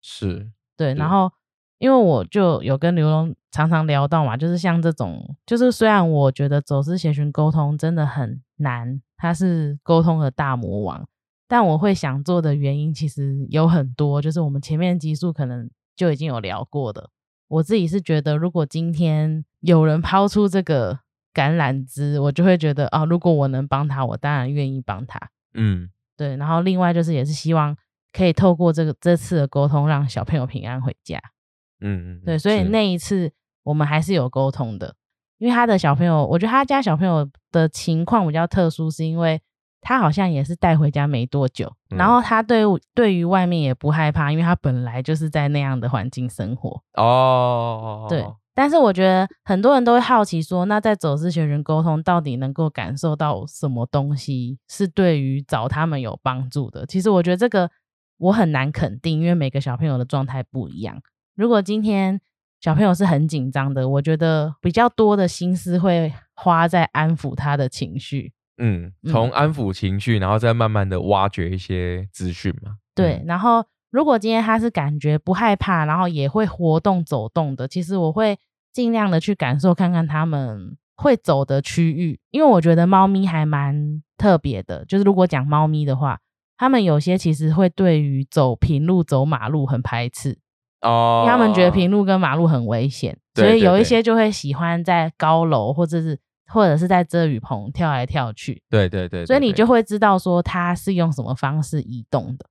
[0.00, 1.30] 是对，然后
[1.78, 11.06] 因为我就有跟刘龙常常聊到嘛，就是像这种，就是虽然我觉得走私协寻沟通真的很难，他是沟通的大魔王，
[11.46, 17.08] 但我会想做的原因其实有很多，就是我们前面集数可能就已经有聊过的。
[17.52, 20.98] 我自己是觉得，如果今天有人抛出这个
[21.34, 25.20] 橄榄枝，我就会觉得啊，如果我能帮他，我当然愿意帮他。
[25.52, 26.36] 嗯，对。
[26.36, 27.76] 然后另外就是，也是希望
[28.10, 31.20] 可以透过这个这次的沟通，让小朋友平安回家。
[31.80, 32.38] 嗯嗯，对。
[32.38, 33.30] 所以那一次
[33.64, 34.94] 我们还是有沟通的，
[35.36, 39.40] 因为他的小朋友，我觉得他家小朋友的情况比较特殊，是因为。
[39.82, 42.62] 他好像也是带回家没多久，然后他对
[42.94, 46.80] 对于外面也不害怕，因为他本来就是在那样的环境生活。
[46.94, 48.24] 哦，对。
[48.54, 56.86] 但是我觉得很多人都会好奇说，那在走私学人沟通到底能够感受到什么东西是对于找他们有帮助的？
[56.86, 57.70] 其实我觉得这个
[58.18, 61.00] 我很难肯定，因为每个小朋友的状态不一样。
[61.34, 62.20] 如果今天
[62.60, 68.34] 小朋友是很紧张的，我觉得比较多的心思会花在安抚他的情绪。
[68.58, 72.76] 嗯，从安抚情绪，然后再慢慢的挖掘一些资讯嘛。
[72.94, 78.38] 对，然后如果今天他是感觉不害怕，然后也会活动走动的，其实我会
[78.72, 84.84] 尽量的去感受看看他们会走的区域，因为我觉得猫咪还蛮特别的。
[84.84, 86.20] 就是如果讲猫咪的话，
[86.58, 90.38] 他们有些其实会对于走平路、走马路很排斥
[90.82, 96.20] 哦，他们觉得平路跟马路很危险，所以有一些就会喜欢在高楼或者是。
[96.52, 102.46] 或者是在遮雨棚跳来跳去，对对对，所以你就会知道说它是用什么方式移动的。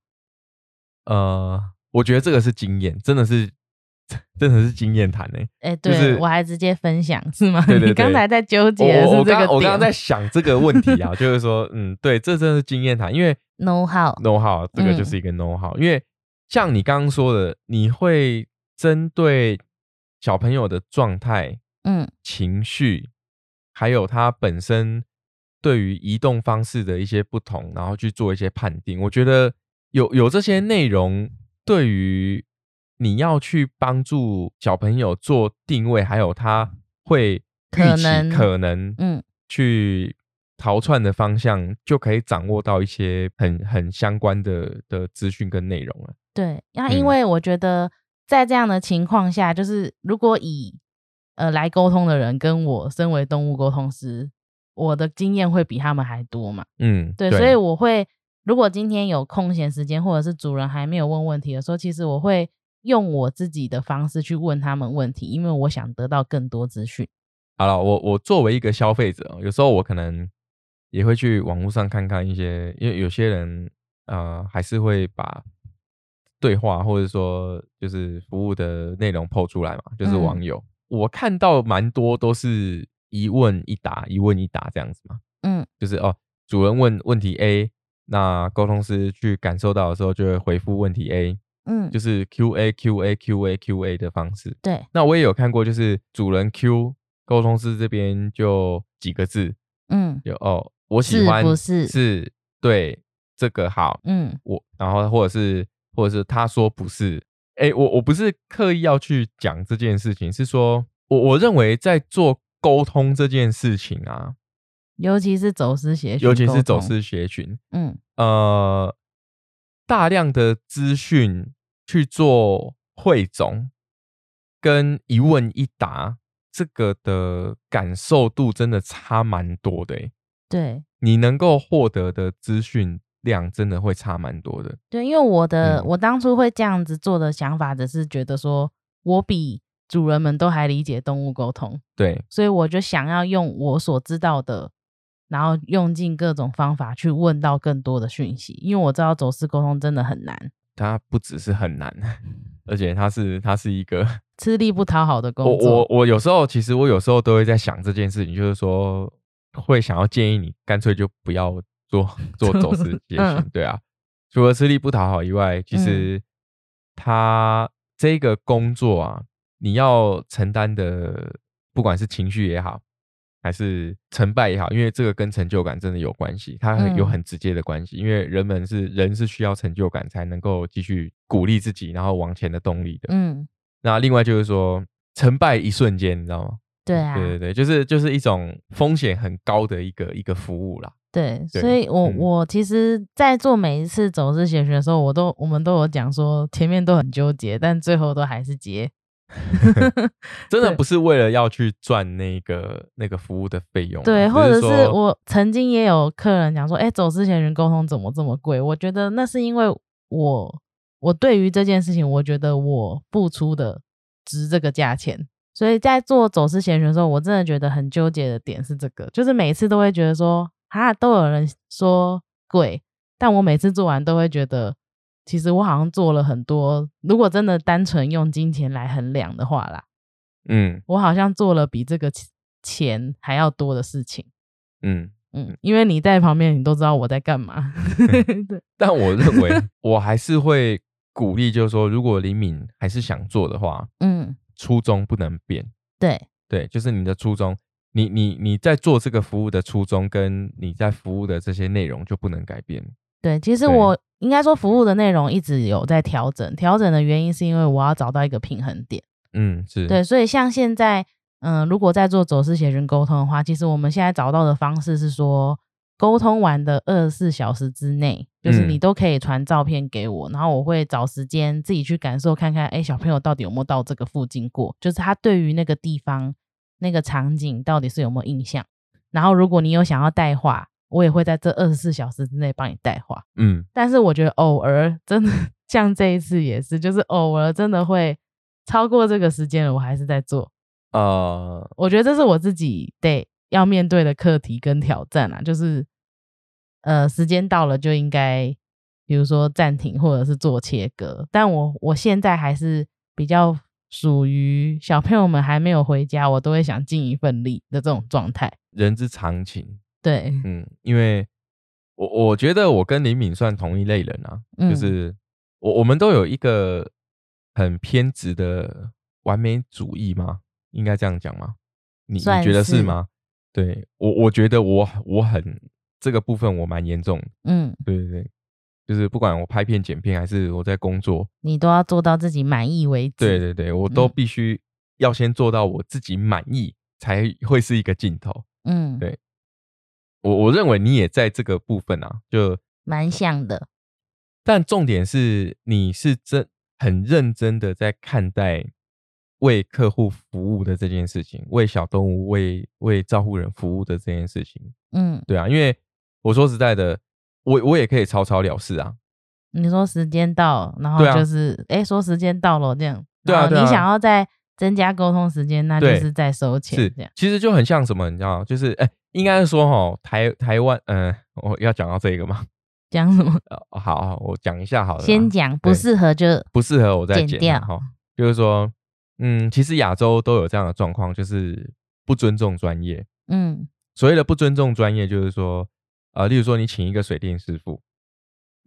[1.04, 1.60] 呃，
[1.92, 3.50] 我觉得这个是经验，真的是
[4.38, 5.38] 真的是经验谈呢。
[5.60, 7.64] 哎，对我还直接分享是吗？
[7.66, 16.02] 对对对，你刚才在纠结是这个我刚刚在想这个问题啊， 就是说，嗯，对，这真的是经验谈，因为 know how know how 这个就是一个 know how，因为
[16.48, 19.58] 像你刚刚说的，你会针对
[20.20, 23.10] 小朋友的状态、嗯，情绪。
[23.72, 25.04] 还有它本身
[25.60, 29.00] 对于移动方式的一些不同，然后去做一些判定。
[29.00, 29.54] 我觉得
[29.90, 31.30] 有有这些内容，
[31.64, 32.44] 对于
[32.98, 36.72] 你要去帮助小朋友做定位，还有他
[37.04, 40.16] 会可能可能嗯去
[40.56, 46.14] 逃窜的方向，就可以掌握到一些很很相关的的资讯跟内容了。
[46.34, 47.90] 对，那因为我觉得
[48.26, 50.78] 在这样的情况下，就是如果以
[51.36, 54.30] 呃来沟通的人跟我身为动物沟通师。
[54.74, 56.64] 我的经验会比他们还多嘛？
[56.78, 58.08] 嗯，对，所以我会，
[58.42, 62.48] 如果今天有空闲时间，或者是主人还没有问问题的时候，其实我会
[62.80, 67.06] 用我自己的方式去问他们问题，因为我想得到更多资讯。
[67.58, 70.26] 好了，我我作为一个消费者，有时候我可能
[70.88, 73.70] 也会去网络上看看一些，因为有些人
[74.06, 75.44] 呃还是会把
[76.40, 80.64] 对话或者说就是服务的内容抛出来嘛，就是网友，
[80.98, 82.88] 我看到蛮多都是。
[83.14, 87.70] 一问一答，一问一答这样子嘛，嗯，就是哦，主人问问题 A，
[88.06, 94.56] 那沟通师去感受到的时候就会回复问题 A，嗯，就是 Q A Q A Q A Q A 的方式。
[94.62, 96.94] 对，那我也有看过，就是主人 Q
[97.26, 99.54] 沟通师这边就几个字，
[99.88, 101.86] 嗯，有哦，我喜欢不是？
[101.86, 102.98] 是对
[103.36, 107.22] 这个好，嗯，我然后或者是或者是他说不是，
[107.56, 112.40] 哎，我我不是刻意要去讲这件事情，是说我我认为在做。
[112.62, 114.36] 沟通这件事情啊，
[114.94, 118.96] 尤其是走私协群，尤其是走私协群，嗯，呃，
[119.84, 121.52] 大量的资讯
[121.84, 123.68] 去做汇总，
[124.60, 126.18] 跟一问一答，
[126.52, 130.10] 这个的感受度真的差蛮多的。
[130.48, 134.76] 对，你能够获得的资讯量真的会差蛮多的。
[134.88, 138.70] 对，因为我的我当初会这样子做的想法，只是觉得说
[139.02, 139.60] 我比。
[139.88, 144.70] 主人们都还理解动物沟通，对，所以我就想要用我所知道的，
[145.28, 150.50] 然后用尽各种方法去问到更多的讯息，因为我知道走私沟通真的很难。
[150.76, 151.94] 它不只是很难，
[152.64, 154.06] 而且它是它是一个
[154.42, 155.70] 吃力不讨好的工作。
[155.70, 159.12] 我我我有时候其实我有时候都会在想这件事情，就是说
[159.52, 161.60] 会想要建议你干脆就不要
[161.92, 163.78] 做 做走私也行，对啊，
[164.30, 166.20] 除了吃力不讨好以外，其实
[166.96, 169.22] 他这个工作啊。
[169.64, 171.36] 你要承担的，
[171.72, 172.80] 不管是情绪也好，
[173.44, 177.96] 还是成败也好，因为这个跟成就感真的有关系，它有很直接的关系。
[177.96, 183.14] 因为人们是人是需要成就感才能够继续鼓励自己，然后往前的动力的。
[183.14, 183.46] 嗯，
[183.82, 186.58] 那另外就是说，成败一瞬间，你知道吗？
[186.84, 190.92] 对啊，对对对，就是就是一种风险很高的一个一个服务啦。
[191.12, 198.90] 对，所以我我其实，在做每一次走势写学的时候，我都我们都有讲说，前面都很纠结，但最后都还是接。
[200.50, 208.60] 真的不是为了要去赚那个那个服务的费用，对，或者是我曾经也有客人讲说，哎，走之前人沟通怎么这么贵？
[208.60, 209.74] 我觉得那是因为
[210.10, 210.60] 我
[211.00, 213.80] 我对于这件事情，我觉得我付出的
[214.26, 222.82] 值这个价钱，所以在做走私前的时候，我真的觉得很纠结的点是这个，就是每次都会觉得说，啊，都有人说贵，
[223.18, 224.74] 但我每次做完都会觉得。
[225.24, 229.84] 其实我好像做了很多，如果真的单纯用金钱来衡量的话啦，
[230.48, 232.10] 嗯，我好像做了比这个
[232.60, 234.26] 钱还要多的事情，
[234.82, 237.72] 嗯嗯，因为你在旁边，你都知道我在干嘛。
[237.96, 240.82] 对，但我认为 我还是会
[241.12, 245.64] 鼓励，就是说，如果李敏还是想做的话，嗯，初衷不能变。
[246.00, 247.56] 对对，就是你的初衷，
[247.92, 252.84] 你你你在做这个服务的初衷，跟你在服务的这些内容就不能改变。
[253.20, 253.98] 对，其实我。
[254.22, 256.54] 应该说，服务的内容一直有在调整。
[256.54, 259.02] 调整的原因是因为我要找到一个平衡点。
[259.32, 260.04] 嗯，是对。
[260.04, 261.04] 所以像现在，
[261.40, 265.58] 嗯，如果在做走私协寻沟通的话，其实我们现在找到的方式是说，
[265.98, 274.76] 沟通完的二十四小时之内，就是你都可以传照片给我，然后我会找时间自己去感受看看，哎，小朋友到底有没有到这个附近过？
[274.80, 276.32] 就是他对于那个地方、
[276.82, 278.66] 那个场景到底是有没有印象？
[279.10, 280.68] 然后如果你有想要带话。
[280.94, 285.32] 我也会在这二十四小时之内帮你带话，嗯，但是我觉得偶尔真的
[285.66, 288.14] 像这一次也是，就是偶尔真的会
[288.66, 290.52] 超过这个时间了，我还是在做。
[290.90, 295.86] 呃，我觉得这是我自己得要面对的课题跟挑战啊，就是
[296.82, 298.54] 呃时间到了就应该，
[299.06, 303.58] 比如说暂停或者是做切割，但我我现在还是比较
[303.92, 309.78] 属于小朋友们还没有回家，我都会想尽一份力的这种状态，人之常情。
[310.00, 311.28] 对，嗯，因为
[311.94, 315.14] 我我觉得我跟林敏算同一类人啊，就是
[315.60, 316.90] 我我们都有一个
[317.54, 318.90] 很偏执的
[319.24, 320.40] 完美主义吗？
[320.70, 321.54] 应该这样讲吗？
[322.06, 323.08] 你你觉得是吗？
[323.52, 325.60] 对我，我觉得我我很
[326.00, 327.22] 这个部分我蛮严重。
[327.44, 328.30] 嗯，对对对，
[328.86, 333.14] 就是不管我拍片、剪片，还是我在工作，你都要做到自己满意为止。
[333.18, 334.60] 对对对，我都必须
[334.98, 338.44] 要先做到我自己满意，才会是一个镜头。
[338.64, 339.18] 嗯，对，
[340.22, 343.68] 我我认为你也在这个部分啊，就蛮像的。
[344.44, 348.72] 但重点是，你是真很认真的在看待。
[349.42, 355.76] 为客户服务的这件事情，为小动物、为为照顾人服务的这件事情，嗯，对啊，因为
[356.20, 356.96] 我说实在的，
[357.44, 358.94] 我我也可以草草了事啊。
[359.52, 364.26] 你说时间到，然后就是哎，说时间到了这样，对啊，你想要再
[364.56, 367.10] 增加沟通时间，那就是在收钱，是这样。
[367.14, 372.44] 其实就很像什么，你知道，就是哎，应该是说哈，台台湾，嗯，我要讲到这个吗？
[372.90, 373.38] 讲什么？
[373.78, 375.02] 好，我讲一下好了。
[375.04, 377.78] 先讲不适合就不适合，我再剪掉哈，
[378.16, 378.72] 就是说。
[379.24, 381.72] 嗯，其实亚洲都有这样的状况，就是
[382.04, 383.06] 不尊重专业。
[383.28, 385.68] 嗯，所谓的不尊重专业，就是说，
[386.12, 387.80] 呃，例如说你请一个水电师傅，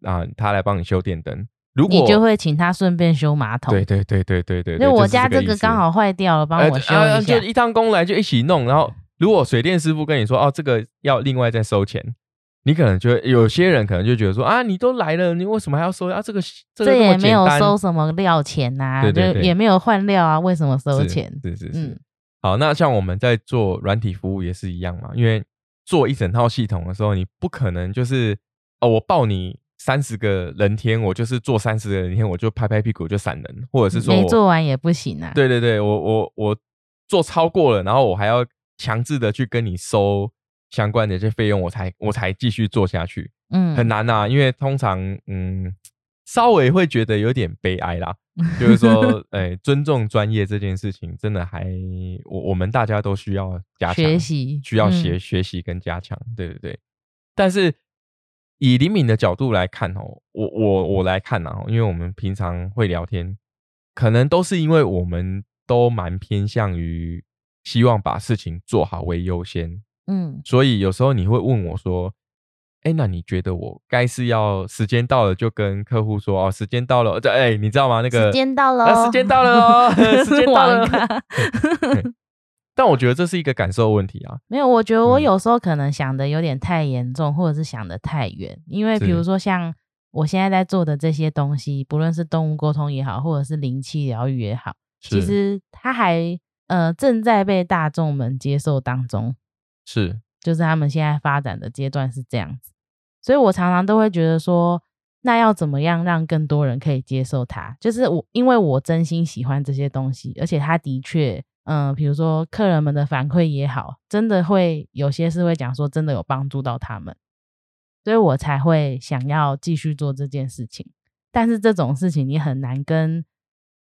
[0.04, 3.74] 啊，他来帮你修电灯，如果你就会请他顺便修马桶。
[3.74, 7.22] 对对对对对对，因为我家这个刚好坏掉了，帮我修一下。
[7.22, 12.16] 就一趟工来就一起弄，然后如果水电师傅跟你说，哦，这个要另外再收钱。
[12.68, 16.20] 你可能就有些人可能就觉得说啊，你都来了，你为什么还要收啊？
[16.20, 16.42] 这个
[16.74, 21.32] 这也没有收什么料钱呐，就也没有换料啊，为什么收钱？
[21.44, 22.02] 是是是。
[22.42, 25.44] 好，那像我们在做软体服务也是一样嘛，因为
[25.86, 28.38] 做一整套系统的时候，你不可能就是
[28.82, 35.32] 哦，我报你三十个人天，我就是做三十个人天，我就拍拍屁股就闪人，或者是说没做完也不行啊。
[35.36, 36.58] 对对对，我我我
[37.08, 38.46] 做超过了，然后我还要
[38.78, 40.32] 强制的去跟你收。
[40.72, 45.74] 相关的这些费用，我才我才继续做下去，嗯，很难呐，因为通常，嗯，
[46.26, 48.16] 稍微会觉得有点悲哀啦，
[48.60, 51.66] 就是说，哎，尊重专业这件事情，真的还
[52.26, 56.80] 我我们大家都需要加强学习，需要学学习跟加强，对对对。
[57.36, 57.74] 但是
[58.58, 63.38] 以李敏的角度来看哦，我我我来看呐，因为我们平常会聊天，
[63.94, 67.24] 可能都是因为我们都蛮偏向于
[67.64, 69.82] 希望把事情做好为优先。
[70.08, 72.14] 嗯，所以有时候你会问我说
[72.86, 78.02] ：“哎，那你觉得我该是要时间到了就跟客户说哦，时间到了，对，哎，你知道吗？
[78.02, 79.92] 那个时间到了，时间到了哦，
[80.24, 80.88] 时间到了。
[82.78, 84.38] 但我觉得这是一个感受问题啊。
[84.48, 88.56] 没有，我觉得我有时候可能想的有点太严重，或者是想的太远。
[88.68, 89.74] 因为比如说像
[90.12, 99.36] 我现在在做的这些东西，不论是动物沟通也好，或者是灵气疗愈也好，其实它还呃正在被大众们接受当中。
[99.86, 102.74] 是，就是他们现在发展的阶段是这样子，
[103.26, 104.80] 所以我常常都会觉得说，
[105.22, 107.76] 那要怎么样让更多人可以接受它？
[107.82, 117.18] 就是我，因为我真心喜欢这些东西，而且他的确，嗯，比如说客人们的反馈也好，真的会有些是会讲说，真的有帮助到他们，
[118.04, 120.88] 所以我才会想要继续做这件事情。
[121.32, 123.26] 但是这种事情你很难跟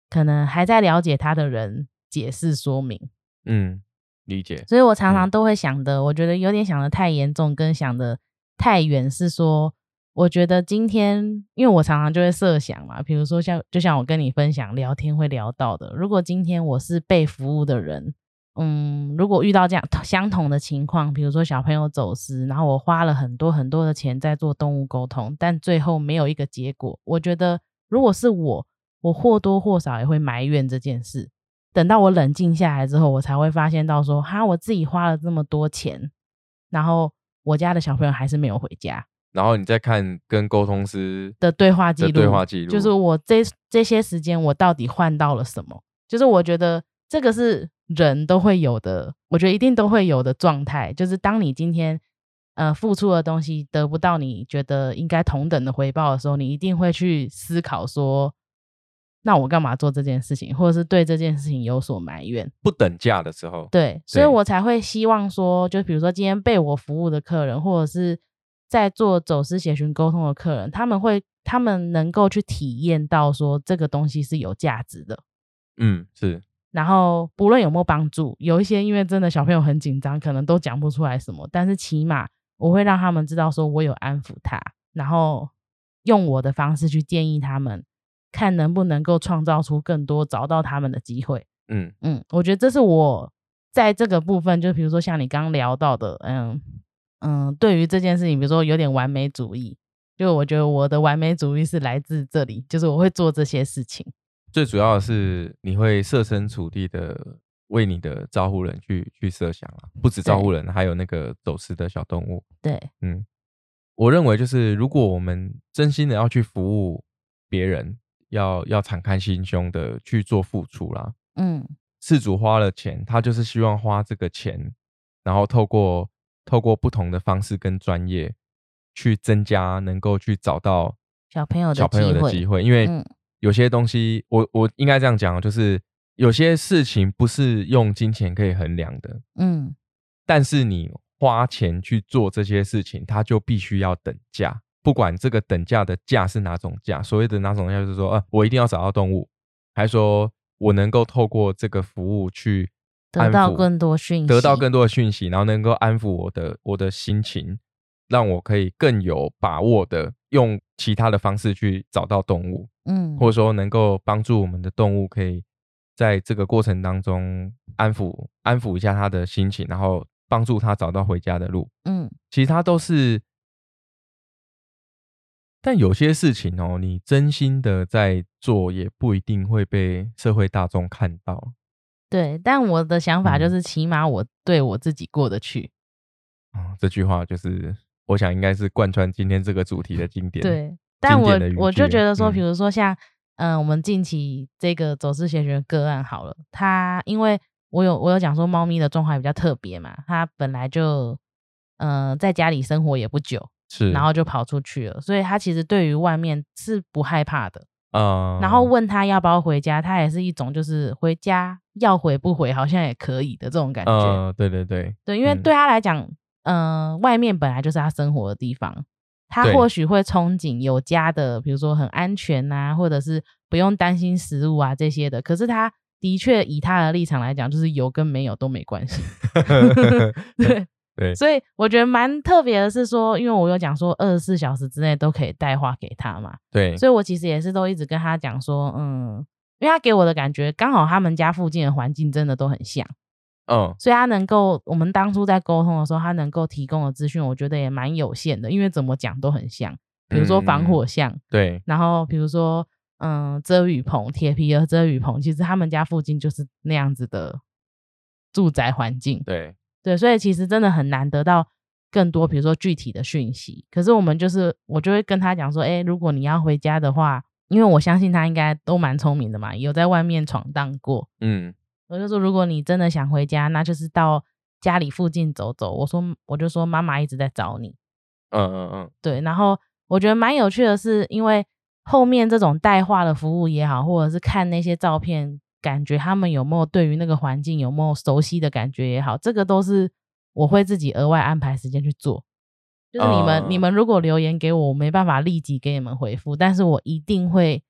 [0.10, 3.10] 可能还在了解他的人解释说明，
[3.46, 3.82] 嗯。
[4.26, 8.20] 理解，所以我常常都会想的，我觉得有点想的太严重，跟想的
[8.58, 9.10] 太远。
[9.10, 9.74] 是说，
[10.14, 18.14] 我觉得今天，因为我常常就会设想嘛，比如说像，就像我跟你分享聊天会聊到的，如果今天我是被服务的人，
[18.56, 28.66] 嗯，如果遇到这样相同的情况，比如说小朋友走失，然后我花了很多很多的钱在做动物沟通，但最后没有一个结果，我觉得如果是我，
[29.02, 31.30] 我或多或少也会埋怨这件事。
[31.74, 36.12] 等到我冷静下来之后，我才会发现到说，哈，我自己花了这么多钱，
[36.70, 39.06] 然后我家的小朋友还是没有回家。
[39.32, 45.82] 然后你再看跟沟通师的对话记录，对话记录就是我这这些时间我到底换到了什么？
[46.08, 50.92] 就是我觉得这个是人都会有的，我觉得一定都会有的状态。
[50.92, 52.00] 就是当你今天
[52.56, 58.34] 呃付出的东西得不到你觉得应该同等的回报的时候，你一定会去思考说。
[59.24, 62.52] 那我干嘛做这件事情，或者是对这件事情有所埋怨？
[62.62, 68.20] 不等价的时候，对，所以我才会希望说，就比如说今天被我服务的客人，或者是
[68.68, 75.20] 在做走私协寻沟通的客人，他们会，他们能够去体验到说这个东西是有价值的。
[75.78, 76.42] 嗯，是。
[76.72, 84.60] 然后不论有没有帮助，有一些因为真的小朋友很紧张，可能都讲不出来什么，但是起码我会让他们知道说我有安抚他，
[84.94, 85.50] 然后
[86.04, 87.84] 用我的方式去建议他们。
[88.32, 91.46] 看能不能够创造出更多找到他们的机会。
[91.68, 93.32] 嗯嗯，我觉得这是我
[93.72, 96.62] 在这个部分，就比如说像你刚聊到的，嗯
[97.20, 99.78] 嗯，对于这件事情，比如说有点完美主义，
[100.18, 104.06] 就我觉得我的完美主义是来自这里，就是我会做这些事情。
[104.52, 112.44] 最主要的是你会设身处地的为你的招呼人去去设想啊，不止招呼人，还有那个走失的小动物。
[112.62, 113.26] 对，嗯，
[113.96, 117.02] 我认为就是如果我们真心的要去服务
[117.48, 117.98] 别人，
[118.32, 121.14] 要要敞开心胸的去做付出啦。
[121.36, 121.66] 嗯，
[122.02, 124.74] 事主花了钱，他就是希望花这个钱，
[125.24, 126.10] 然后透过
[126.44, 128.34] 透过不同的方式跟专业
[128.94, 130.98] 去增加，能够去找到
[131.30, 132.90] 小朋友的小朋友的机会，因为
[133.40, 135.82] 有些东西，我我应该这样讲，就是
[136.16, 139.22] 有些事情不是用金钱可以衡量的。
[139.36, 139.76] 嗯，
[140.26, 149.30] 但是你花钱去做这些事情，它就必须要等价，不管这个等价的价是哪种价，所谓的哪种价，就是说，呃，我一定要找到动物，
[149.74, 150.32] 还是说？
[150.62, 152.70] 我能够透过这个服务去
[153.12, 157.58] 得到更多讯息，得到更多的讯息，然后能够安抚我的我的心情，
[158.10, 165.44] 让我可以更有把握的用其他的方式去找到动物，嗯，或者说能够帮助我们的动物可以
[165.96, 173.20] 在这个过程当中安抚安抚一下他的心情，然后帮助他找到回家的路，嗯，其实它都是。
[175.62, 181.54] 但有些事情哦，你真心的在做，也不一定会被社会大众看到。
[182.10, 185.72] 对，但我的想法就是，起码我对我自己过得去。
[186.52, 187.76] 啊，这句话就是，
[188.08, 190.42] 我想应该是贯穿今天这个主题的经典。
[190.42, 192.98] 对，但我我就觉得说，比如说像，
[193.38, 197.40] 嗯，我们近期这个走私邪学个案好了，它因为
[197.70, 201.18] 我有我有讲说，猫咪的状况比较特别嘛，它本来就，
[201.78, 203.50] 嗯，在家里生活也不久。
[203.72, 207.64] 是，然后就跑出去了，所以他其实对于外面是不害怕的。
[207.94, 213.92] 嗯，然后问他要不要回家，他也是一种就是回家要回不回好像也可以的这种感觉。
[213.92, 216.06] 嗯，对对对，对，因为对他来讲，
[216.44, 218.84] 嗯，外面本来就是他生活的地方，
[219.30, 225.22] 他或许会憧憬有家的，比如说很安全呐，或者是不用担心食物啊这些的。
[225.22, 229.02] 可是他的确以他的立场来讲，就是有跟没有都没关系。
[230.38, 230.68] 对。
[230.96, 236.36] 对，所以我觉得蛮特别的是说，因为我有讲说二十四小时之内都可以带话给他嘛。
[236.52, 239.26] 对，所以我其实也是都一直跟他讲说，嗯，
[239.60, 242.86] 因为他给我的感觉刚好他们家附近的环境真的都很像，
[243.48, 249.76] 嗯，所以他能够我们当初在沟通的时候，他能够提供的资讯，我觉得也蛮有限的，因为怎么讲都很像，
[250.10, 252.68] 比如说防火巷，对，然后比如说
[252.98, 257.40] 嗯遮雨棚、铁皮的遮雨棚，其实他们家附近就是那样子的
[258.34, 259.56] 住宅环境，对。
[259.84, 261.48] 对，所以其实真的很难得到
[261.90, 263.66] 更多，比如说具体的讯息。
[263.72, 271.10] 可是我们就是，我就会跟他讲说，哎，如果你要回家的话，因为我相信他应该都蛮聪明的嘛，有在外面闯荡过。
[271.20, 271.54] 嗯，
[271.88, 274.24] 我就说，如果你真的想回家，那就是到
[274.60, 275.74] 家里附近走走。
[275.74, 277.76] 我说，我就说妈妈一直在找你。
[278.30, 279.20] 嗯嗯嗯，对。
[279.22, 281.46] 然后我觉得蛮有趣的是，因为
[281.84, 285.42] 后面这种代化的服务也好，或者是看那些照片。
[285.62, 289.92] 感觉他们有没有对于那个环境有没有熟悉的感觉也好，这个都是
[290.34, 292.24] 我会自己额外安排时间去做。
[292.92, 297.64] 就是你们你们如果留言给我，我没办法立即给你们回复，但是我一定会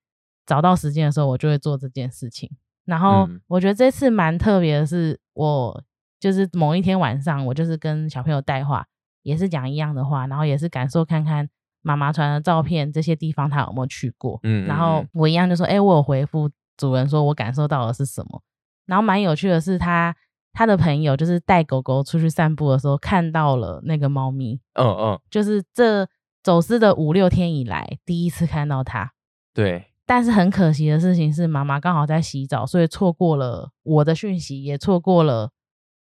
[0.48, 2.50] 找到时间的时候，我就会做这件事情。
[2.86, 5.84] 然后我觉得这次蛮特别的是，我
[6.20, 8.88] 就是某一天晚上，我就是跟小朋友带话，
[9.22, 11.48] 也是讲一样的话，然后也是感受看看
[11.84, 14.40] 妈妈传的照片，这些地方他有没有去过。
[14.42, 16.50] 嗯，然后我一样就说，哎，我有回复。
[16.82, 18.42] 主人说：“我感受到的是什么？”
[18.88, 20.16] 然后蛮有趣的是，他
[20.52, 24.60] 他的朋友就是带狗狗出去散步的时候看到了那个猫咪。
[24.74, 26.08] 嗯嗯，就是这
[26.44, 29.12] 走失的五六天以来第一次看到它。
[29.54, 29.86] 对。
[30.08, 35.52] 但是很可惜的事情是，妈妈刚好在洗澡，所以错过了我的讯息，也错过了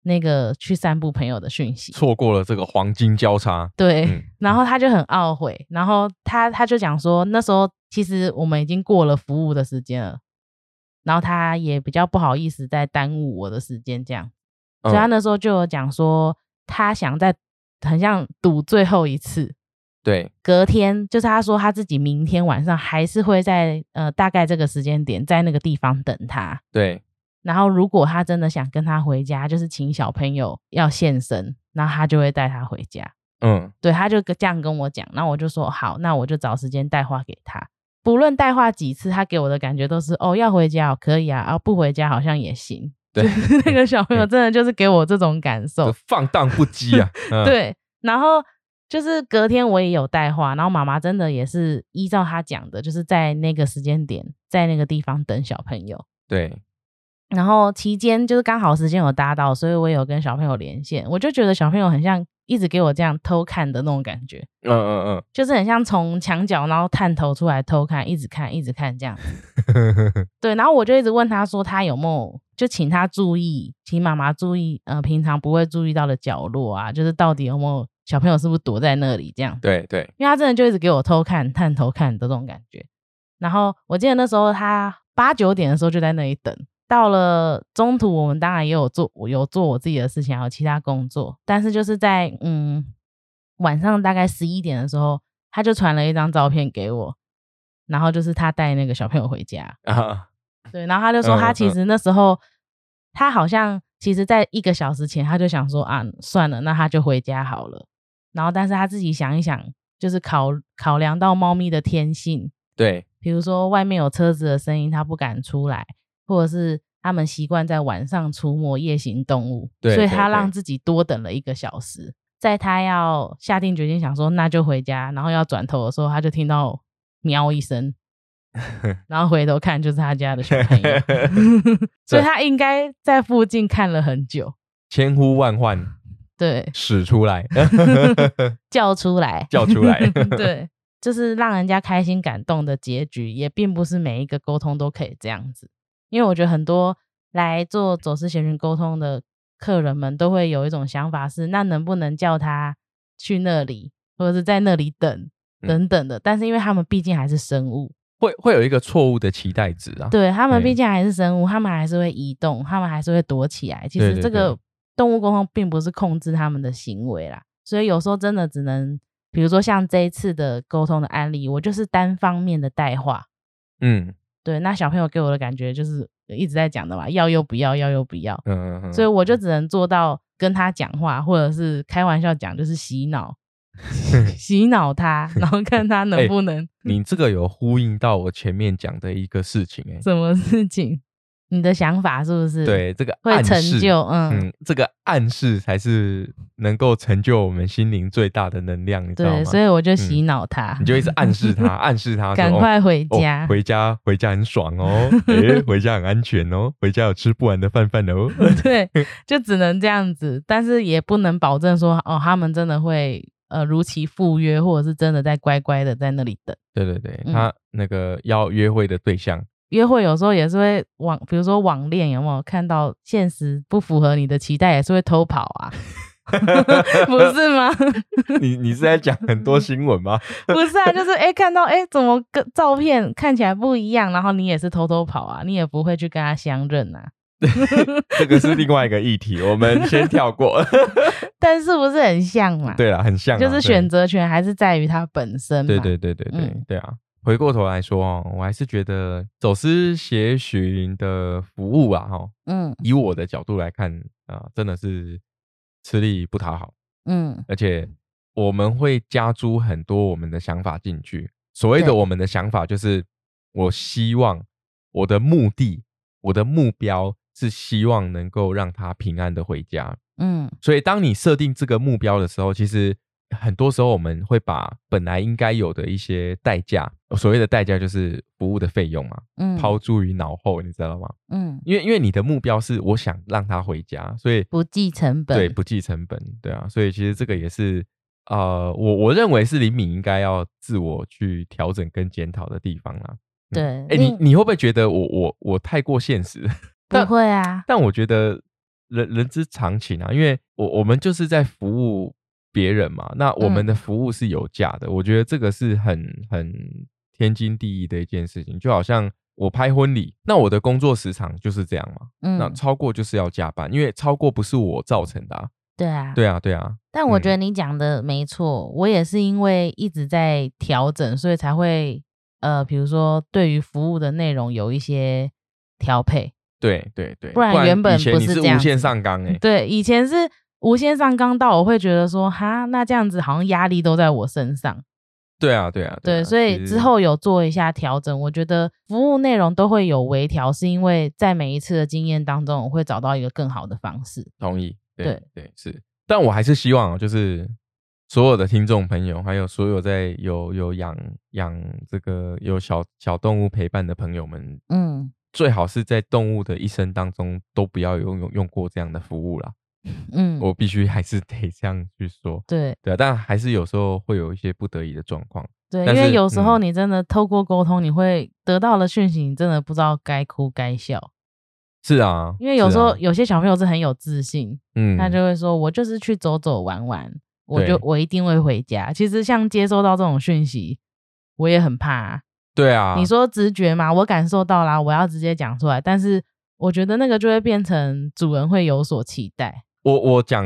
[0.01, 3.71] 那个去散步朋友的讯息，错过了这个黄金交叉。
[3.77, 4.25] 对。
[4.39, 10.17] 然后他就很懊悔，然后他他就讲说，那时候其实我们已经过了服务的时间了。
[11.03, 14.31] 然后他也比较不好意思再耽误我的时间，这样，
[14.83, 16.37] 所以他那时候就有讲说，
[16.67, 17.35] 他想再
[17.81, 19.53] 很像赌最后一次，
[20.03, 27.01] 对，隔天就是他说他自己明天晚上还是会在呃大概这个时间点在那个地方等他，对，
[27.41, 37.69] 然后如果他真的想跟他回家，就是请小朋友要现身，然后他就会带他回家，嗯，对，他就这样跟我讲，那我就说好，那我就找时间带话给他。
[38.03, 42.91] 不论带话几次，他给我的感觉都是哦，要回家哦可以啊，啊不回家好像也行。
[43.13, 43.23] 对，
[43.65, 47.09] 那个小朋友真的就是给我这种感受，放荡不羁啊。
[47.45, 48.41] 对，然后
[48.89, 56.05] 就是隔天我也有带话，然后妈妈真的也是依照他讲的，就是在那个时间点，在那个地方等小朋友。
[56.27, 56.61] 对，
[57.29, 62.25] 然后期间就是刚好时间有搭到，所以我有跟小朋友连线，我就觉得小朋友很像。
[62.51, 64.45] 一直给我这样偷看的那种感觉。
[64.63, 69.17] 嗯嗯嗯，就是很像从墙角然后探头出来偷看，一直看一直看这样。
[70.41, 79.57] 对，然后我就一直问他说他有没有，就请他注意，请妈妈注意，呃，平常不会注意到的角落啊，就是到底有没有小朋友是不是躲在那里这样。
[79.61, 82.85] 对对，因为他真的就一直给我偷看、探头看的这种感觉。
[83.39, 86.53] 然后我记得那时候他八九点的时候就在那里等。
[86.91, 91.39] 到了中途，我们当然也有做，我有做我自己的事情，还有其他工作。
[91.45, 92.85] 但是就是在嗯
[93.59, 95.21] 晚上大概十一点的时候，
[95.51, 97.15] 他就传了一张照片给我，
[97.87, 100.27] 然后就是他带那个小朋友回家啊。
[100.69, 102.37] 对，然后他就说他其实那时候
[103.13, 107.87] 他好像其实在一个小时前他就想说啊算了，那他就回家好了。
[108.33, 109.63] 然后但是他自己想一想，
[109.97, 115.87] 就是考考量到猫咪的天性，对，比如说外面有车子的声音，他不敢出来。
[116.31, 122.13] 或者是他们习惯在晚上出没夜行动物，所以他让自己多等了一个小时。
[122.39, 126.81] 在他要下定决心想说那就回家，然后要转头的时候，他就听到
[127.19, 127.93] 喵一声，
[129.07, 130.89] 然后回头看就是他家的小朋友，
[132.07, 134.53] 所以他应该在附近看了很久，
[134.89, 135.85] 千呼万唤，
[136.37, 137.45] 对，使出来，
[138.71, 139.99] 叫出来，叫出来，
[140.37, 140.69] 对，
[141.01, 145.69] 就是让人家开心感动的结局，也并不是每一个沟通都可以这样子。
[146.11, 146.95] 因为我觉得很多
[147.31, 149.23] 来做走私协寻沟通的
[149.57, 152.75] 客人们都会有一种想法是，那能不能叫他
[153.17, 155.29] 去那里，或者是在那里等
[155.61, 156.19] 等等的？
[156.19, 160.09] 但是因为他们毕竟还是生物，会会有一个错误的期待值啊。
[160.09, 163.87] 对他们毕竟还是生物，他们还是会移动，他们还是会躲起来。
[163.87, 164.57] 其实这个
[164.95, 168.99] 动物沟通并不是控制他们的行为啦，所以有时候真的只能，
[169.31, 173.27] 比如说像这一次的沟通的案例，我就是单方面的代话，
[173.79, 174.13] 嗯。
[174.43, 183.35] 对，那小朋友给我的感觉就是一直在讲的嘛，要又不要，要又不要，嗯嗯嗯，所以我就只能做到跟他讲话，或者是开玩笑讲，就是洗脑，
[184.35, 186.67] 洗脑他，然后看他 能不能。
[186.83, 191.01] 你这个有呼应到我前面讲的一个事情，哎，什么事情？
[191.53, 192.65] 你的想法是不是？
[192.65, 199.43] 对，这个会成就，嗯，这个暗示才是能够成就我们心灵最大的能量，你知道吗？
[199.43, 208.31] 所以我就洗脑他，你就一直暗示他， 暗示他，赶快回家，回家，回家很爽哦， 哎，回家很安全哦，回家有吃不完的饭饭哦。
[208.63, 208.89] 对，
[209.27, 216.55] 就只能这样子，但是也不能保证说，哦，他们真的会呃如期赴约，或者是真的在乖乖的在那里等。
[216.73, 219.43] 对对对，他那个要约会的对象。
[219.71, 225.73] 约会有时候也是会网，比如说网恋，有没有看到现实不符合你的期待，也是会偷跑啊？
[227.07, 227.69] 不是吗？
[228.39, 230.17] 你你是在讲很多新闻吗？
[230.47, 237.09] 不是啊，就是哎，看到哎，怎么跟照片看起来不一样，然后你也是偷偷跑啊，你也不会去跟他相认啊。
[238.19, 240.63] 这个是另外一个议题，我们先跳过。
[241.39, 242.75] 但是不是很像嘛？
[242.77, 245.65] 对啊，很像，就是选择权还是在于他本身。
[245.65, 246.93] 对对对对对对啊。
[247.23, 255.21] 回过头来说哦，我还是觉得走私协寻的服务啊，哈，嗯，以我的角度来看啊，真的是
[255.83, 256.73] 吃力不讨好，
[257.05, 257.87] 嗯，而且
[258.33, 261.29] 我们会加诸很多我们的想法进去。
[261.53, 263.05] 所谓的我们的想法，就是
[263.51, 264.43] 我希望
[264.91, 265.83] 我的目的，
[266.21, 272.97] 我的目标是希望能够让他平安的回家，嗯，所以当你设定这个目标的时候，其实。
[273.39, 281.09] 很多时候我们会把本来应该有的一些代价，所谓的代价就是服务的费用嘛，嗯，抛诸于脑后，你知道吗？
[281.29, 287.85] 嗯，因为因为你的目标是我想让他回家，所以不计成本，对，不计成本，对啊，所以其实这个也是
[288.29, 293.15] 呃，我我认为是李敏应该要自我去调整跟检讨的地方啦。
[293.51, 296.47] 对，哎，你你会不会觉得我我我太过现实？
[296.89, 298.41] 不会啊，但我觉得
[298.89, 302.13] 人人之常情啊，因为我我们就是在服务。
[302.51, 306.53] 别人嘛，那我们的服务是有价的，我觉得这个是很很
[307.13, 308.59] 天经地义的一件事情。
[308.59, 315.35] 就好像我拍婚礼，那我的工作时长就是这样嘛，那超过就是要加班，因为超过不是我造成的。
[315.35, 316.75] 啊对啊，对啊，对啊。
[316.91, 322.03] 但我觉得你讲的没错，我也是因为一直在调整，所以才会
[322.41, 325.31] 呃，比如说对于服务的内容有一些
[325.79, 326.33] 调配。
[326.59, 329.37] 对对对，不然原本不是无限上纲哎。
[329.39, 330.15] 对，以前是。
[330.61, 334.83] 无限上纲到，我会觉得说，哈，那这样子好像压力都在我身上。
[335.39, 338.19] 对啊，对啊，对，所以之后有做一下调整。
[338.21, 344.23] 我觉得服务内容都会有微调，是因为在每一次的经验当中，我会找到一个更好的方式。
[344.37, 347.49] 同意，对对是，但我还是希望，就是
[348.07, 350.95] 所有的听众朋友，还有所有在有有养
[351.31, 359.51] 养这个有小小动物陪伴的朋友们，嗯，最好是在动物的一生当中都不要有用用过这样的服务啦。
[360.13, 362.43] 嗯，我必须还是得这样去说。
[362.47, 365.47] 对对啊，但还是有时候会有一些不得已的状况。
[365.69, 371.11] 对，因为有时候你真的透过沟通，你会得到了讯息，你真的不知道该哭该笑。
[371.83, 377.11] 是啊，因为有时候有些小朋友是很有自信，嗯，他就会说：“我就是去走走玩玩，
[377.47, 380.77] 我就我一定会回家。”其实像接收到这种讯息，
[381.37, 382.21] 我也很怕。
[382.53, 385.81] 对啊，你说直觉嘛，我感受到啦，我要直接讲出来。
[385.81, 386.23] 但是
[386.57, 389.63] 我觉得那个就会变成主人会有所期待。
[389.83, 390.45] 我我讲